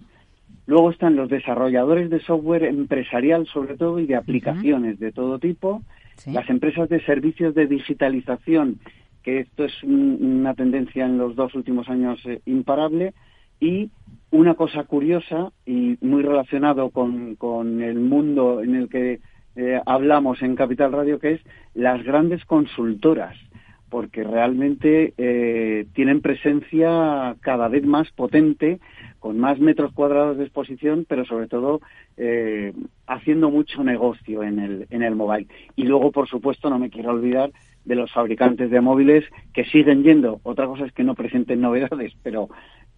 [0.68, 5.80] Luego están los desarrolladores de software empresarial, sobre todo, y de aplicaciones de todo tipo,
[6.26, 8.78] las empresas de servicios de digitalización,
[9.22, 13.14] que esto es una tendencia en los dos últimos años eh, imparable,
[13.58, 13.90] y
[14.30, 19.20] una cosa curiosa y muy relacionado con, con el mundo en el que
[19.56, 21.40] eh, hablamos en Capital Radio, que es
[21.72, 23.38] las grandes consultoras,
[23.90, 28.80] porque realmente eh, tienen presencia cada vez más potente
[29.18, 31.80] con más metros cuadrados de exposición, pero sobre todo
[32.16, 32.72] eh,
[33.06, 35.48] haciendo mucho negocio en el, en el mobile.
[35.76, 37.50] Y luego, por supuesto, no me quiero olvidar
[37.84, 39.24] de los fabricantes de móviles
[39.54, 40.40] que siguen yendo.
[40.42, 42.48] Otra cosa es que no presenten novedades, pero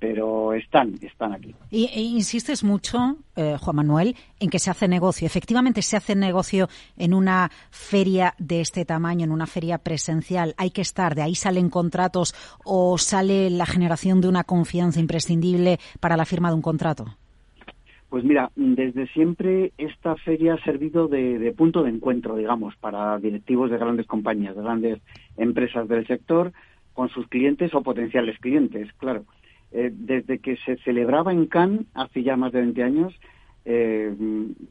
[0.00, 1.54] pero están, están aquí.
[1.70, 5.26] Y e insistes mucho, eh, Juan Manuel, en que se hace negocio.
[5.26, 10.54] Efectivamente, se hace negocio en una feria de este tamaño, en una feria presencial.
[10.56, 12.34] Hay que estar, de ahí salen contratos
[12.64, 17.04] o sale la generación de una confianza imprescindible para la firma de un contrato.
[18.08, 23.18] Pues mira, desde siempre esta feria ha servido de, de, punto de encuentro, digamos, para
[23.18, 25.00] directivos de grandes compañías, de grandes
[25.36, 26.52] empresas del sector,
[26.94, 29.24] con sus clientes o potenciales clientes, claro.
[29.72, 33.14] Eh, desde que se celebraba en Cannes hace ya más de 20 años,
[33.64, 34.12] eh,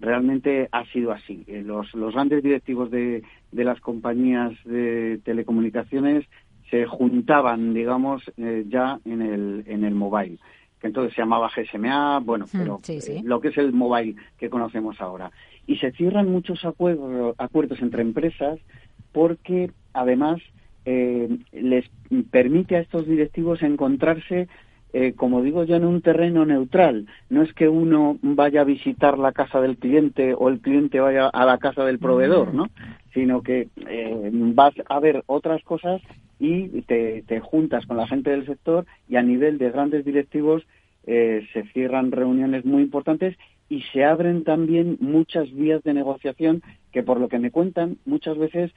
[0.02, 1.46] realmente ha sido así.
[1.48, 3.24] Eh, los, los, grandes directivos de,
[3.54, 6.26] de, las compañías de telecomunicaciones
[6.70, 8.24] se juntaban, digamos,
[8.68, 10.38] ya en el, en el mobile,
[10.80, 12.80] que entonces se llamaba GSMA, bueno, hmm, pero
[13.24, 15.32] lo que es el mobile que conocemos ahora.
[15.66, 18.60] Y se cierran muchos acuerdos, acuerdos entre empresas
[19.14, 20.42] porque además
[20.86, 21.86] les
[22.32, 24.48] permite a estos directivos encontrarse
[24.92, 27.06] eh, como digo yo, en un terreno neutral.
[27.30, 31.28] No es que uno vaya a visitar la casa del cliente o el cliente vaya
[31.28, 32.70] a la casa del proveedor, ¿no?
[33.14, 36.02] Sino que eh, vas a ver otras cosas
[36.40, 40.64] y te, juntas con la gente del sector y a nivel de grandes directivos
[41.06, 43.36] eh, se cierran reuniones muy importantes
[43.68, 48.38] y se abren también muchas vías de negociación que por lo que me cuentan muchas
[48.38, 48.72] veces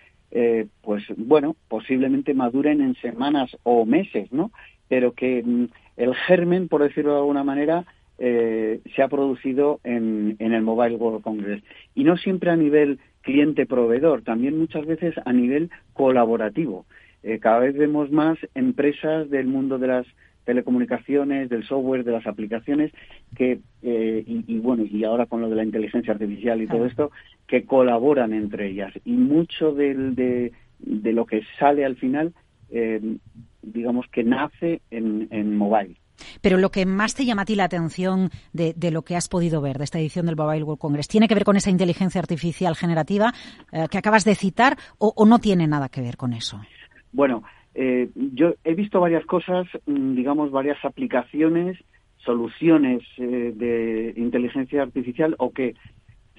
[0.81, 4.51] pues bueno posiblemente maduren en semanas o meses no
[4.93, 7.87] pero que mm, el germen, por decirlo de alguna manera,
[8.19, 11.63] eh, se ha producido en, el Mobile World Congress.
[11.95, 16.85] Y no siempre a nivel cliente-proveedor, también muchas veces a nivel colaborativo.
[17.23, 20.07] Eh, cada vez vemos más empresas del mundo de las
[20.45, 22.93] telecomunicaciones, del software, de las aplicaciones,
[23.37, 27.11] que, eh, y, bueno, y ahora con lo de la inteligencia artificial y todo esto,
[27.47, 28.93] que colaboran entre ellas.
[29.05, 32.33] Y mucho de, de lo que sale al final
[33.63, 35.97] digamos que nace en, mobile.
[36.41, 39.61] Pero lo que más te llama a ti la atención de, lo que has podido
[39.61, 42.77] ver de esta edición del Mobile World Congress, ¿tiene que ver con esa inteligencia artificial
[42.77, 43.33] generativa
[43.73, 46.61] eh, que acabas de citar o, no tiene nada que ver con eso?
[47.13, 47.43] Bueno,
[47.75, 51.79] eh, yo he visto varias cosas, mm, digamos, varias aplicaciones,
[52.19, 55.75] soluciones eh, de inteligencia artificial o que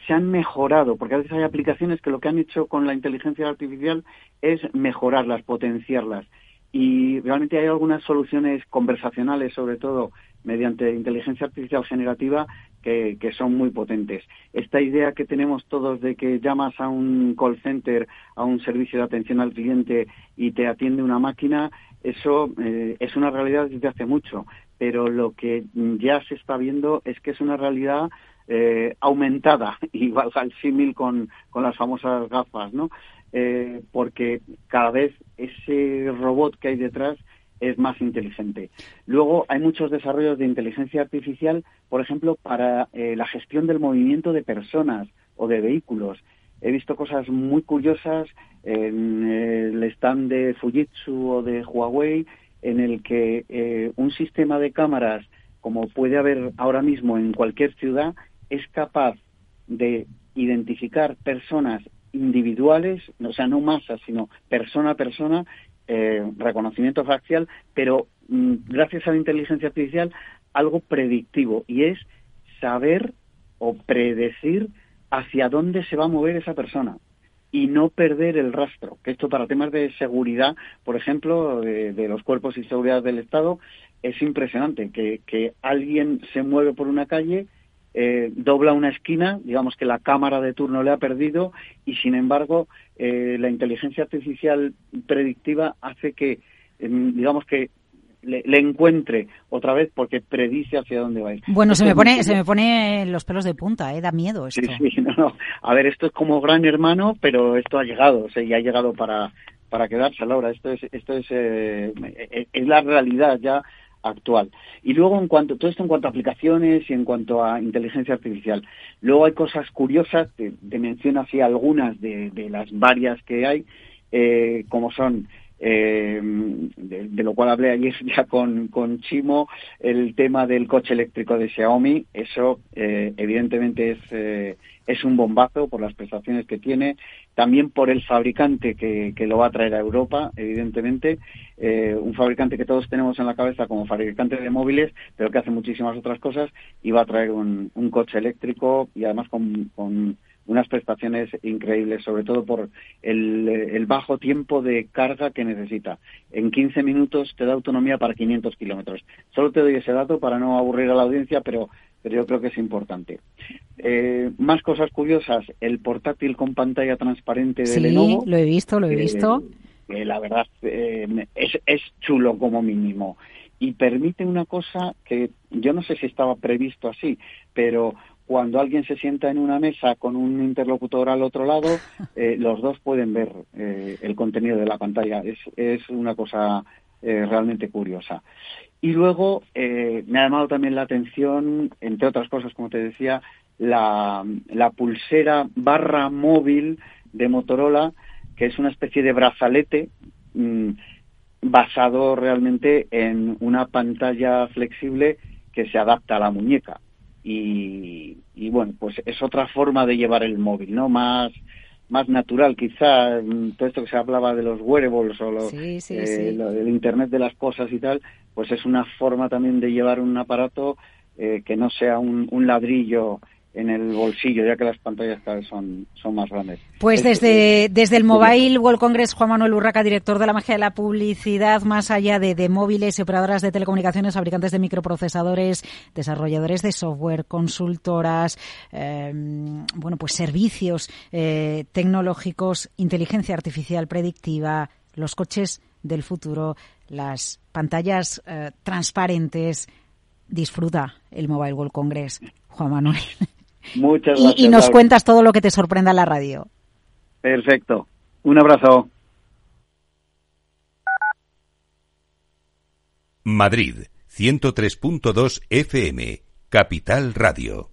[0.06, 2.94] se han mejorado, porque a veces hay aplicaciones que lo que han hecho con la
[2.94, 4.04] inteligencia artificial
[4.42, 6.26] es mejorarlas, potenciarlas.
[6.72, 10.12] Y realmente hay algunas soluciones conversacionales, sobre todo
[10.44, 12.48] mediante inteligencia artificial generativa,
[12.84, 14.24] que, son muy potentes.
[14.52, 19.00] Esta idea que tenemos todos de que llamas a un call center, a un servicio
[19.00, 20.08] de atención al cliente
[20.38, 21.72] y te atiende una máquina,
[22.04, 24.46] eso eh, es una realidad desde hace mucho.
[24.78, 28.10] pero lo que ya se está viendo es que es una realidad
[28.48, 29.80] eh, aumentada,
[30.12, 32.90] valga el símil con, con las famosas gafas, ¿no?
[33.32, 37.18] Eh, porque cada vez ese robot que hay detrás
[37.70, 38.70] es más inteligente.
[39.06, 44.34] Luego hay muchos desarrollos de inteligencia artificial, por ejemplo, para eh, la gestión del movimiento
[44.34, 46.20] de personas o de vehículos.
[46.62, 48.28] He visto cosas muy curiosas
[48.64, 52.26] en el stand de Fujitsu o de Huawei,
[52.62, 55.26] en el que eh, un sistema de cámaras,
[55.60, 58.16] como puede haber ahora mismo en cualquier ciudad,
[58.50, 59.16] es capaz
[59.68, 61.82] de identificar personas
[62.14, 65.46] individuales, o sea, no masas, sino persona a persona,
[65.88, 70.12] eh, reconocimiento facial, pero mm, gracias a la inteligencia artificial,
[70.54, 72.00] algo predictivo, y es
[72.62, 73.14] saber
[73.58, 74.70] o predecir
[75.10, 76.98] hacia dónde se va a mover esa persona
[77.52, 78.98] y no perder el rastro.
[79.04, 83.60] Que esto para temas de seguridad, por ejemplo, de, los cuerpos y seguridad del Estado,
[84.02, 84.90] es impresionante.
[84.90, 87.46] Que, que alguien se mueve por una calle,
[87.94, 91.52] eh, dobla una esquina, digamos que la cámara de turno le ha perdido
[91.86, 92.68] y sin embargo
[92.98, 94.74] eh, la inteligencia artificial
[95.06, 96.40] predictiva hace que,
[96.80, 97.70] em, digamos que
[98.24, 101.44] le, encuentre otra vez porque predice hacia dónde va a ir.
[101.48, 104.02] Bueno, se me pone se me pone los pelos de punta, ¿eh?
[104.02, 104.62] da miedo esto.
[104.62, 108.30] Sí, sí, no, A ver, esto es como gran hermano, pero esto ha llegado, o
[108.30, 109.32] sea, y ha llegado para
[109.70, 110.52] para quedarse, Laura.
[110.52, 111.94] Esto es esto es eh,
[112.54, 113.62] es la realidad ya
[114.04, 114.52] actual.
[114.84, 118.14] Y luego, en cuanto todo esto en cuanto a aplicaciones y en cuanto a inteligencia
[118.14, 118.64] artificial.
[119.02, 123.66] Luego hay cosas curiosas, te, menciono así algunas de, las varias que hay,
[124.12, 125.28] eh, como son
[125.66, 129.48] eh, de, lo cual hablé ayer ya con, con Chimo,
[129.80, 135.70] el tema del coche eléctrico de Xiaomi, eso eh, evidentemente es, eh, es un bombazo
[135.70, 136.98] por las prestaciones que tiene,
[137.34, 141.20] también por el fabricante que, que lo va a traer a Europa, evidentemente,
[141.58, 145.50] un fabricante que todos tenemos en la cabeza como fabricante de móviles, pero que hace
[145.50, 146.50] muchísimas otras cosas
[146.82, 149.72] y va a traer un, un coche eléctrico y además con
[150.46, 152.70] unas prestaciones increíbles, sobre todo por
[153.02, 156.00] el, bajo tiempo de carga que necesita.
[156.32, 159.04] En 15 minutos te da autonomía para 500 kilómetros.
[159.34, 161.70] Solo te doy ese dato para no aburrir a la audiencia, pero,
[162.02, 163.20] pero yo creo que es importante.
[163.78, 168.24] Eh, más cosas curiosas, el portátil con pantalla transparente de sí, Lenovo.
[168.26, 169.44] lo he visto, lo he visto.
[169.88, 173.18] la verdad eh, es, es chulo como mínimo
[173.64, 177.18] y permite una cosa que yo no sé si estaba previsto así,
[177.54, 177.94] pero
[178.26, 181.78] cuando alguien se sienta en una mesa con un interlocutor al otro lado,
[182.16, 185.22] eh, los dos pueden ver eh, el contenido de la pantalla.
[185.22, 186.64] Es, es una cosa
[187.02, 188.24] eh, realmente curiosa.
[188.82, 193.22] Y luego me ha llamado también la atención, entre otras cosas, como te decía,
[193.58, 196.80] la, la pulsera barra móvil
[197.14, 197.94] de Motorola,
[198.36, 199.88] que es una especie de brazalete
[200.34, 200.72] mm,
[201.44, 205.18] basado realmente en una pantalla flexible
[205.54, 206.82] que se adapta a la muñeca
[207.24, 210.90] y, bueno, pues es otra forma de llevar el móvil, ¿no?
[210.90, 211.32] Más,
[211.90, 215.82] más natural, quizá, mm, todo esto que se hablaba de los wearables o lo, eh,
[215.82, 218.02] del Internet de las cosas y tal,
[218.34, 220.78] pues es una forma también de llevar un aparato
[221.18, 223.20] eh, que no sea un, un ladrillo
[223.54, 226.60] en el bolsillo, ya que las pantallas cada vez son, son más grandes.
[226.80, 230.60] Pues desde, desde el Mobile World Congress, Juan Manuel Urraca, director de la magia de
[230.60, 236.62] la publicidad, más allá de, de móviles y operadoras de telecomunicaciones, fabricantes de microprocesadores, desarrolladores
[236.64, 238.40] de software, consultoras,
[238.72, 246.56] em, bueno, pues servicios eh, tecnológicos, inteligencia artificial predictiva, los coches del futuro,
[246.88, 249.68] las pantallas eh, transparentes.
[250.28, 252.98] Disfruta el Mobile World Congress, Juan Manuel.
[253.76, 254.40] Muchas gracias.
[254.40, 256.48] Y, nos cuentas todo lo que te sorprenda en la radio.
[257.22, 257.88] Perfecto.
[258.24, 258.90] Un abrazo.
[263.24, 267.73] Madrid, 103.2 FM, Capital Radio.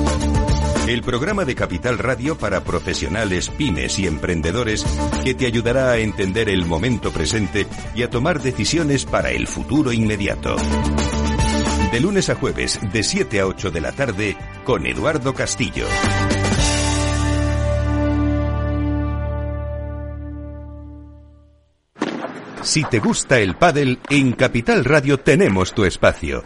[0.87, 4.85] el programa de Capital Radio para profesionales, pymes y emprendedores
[5.23, 9.91] que te ayudará a entender el momento presente y a tomar decisiones para el futuro
[9.91, 10.55] inmediato.
[11.91, 15.85] De lunes a jueves, de 7 a 8 de la tarde, con Eduardo Castillo.
[22.61, 26.45] Si te gusta el pádel, en Capital Radio tenemos tu espacio.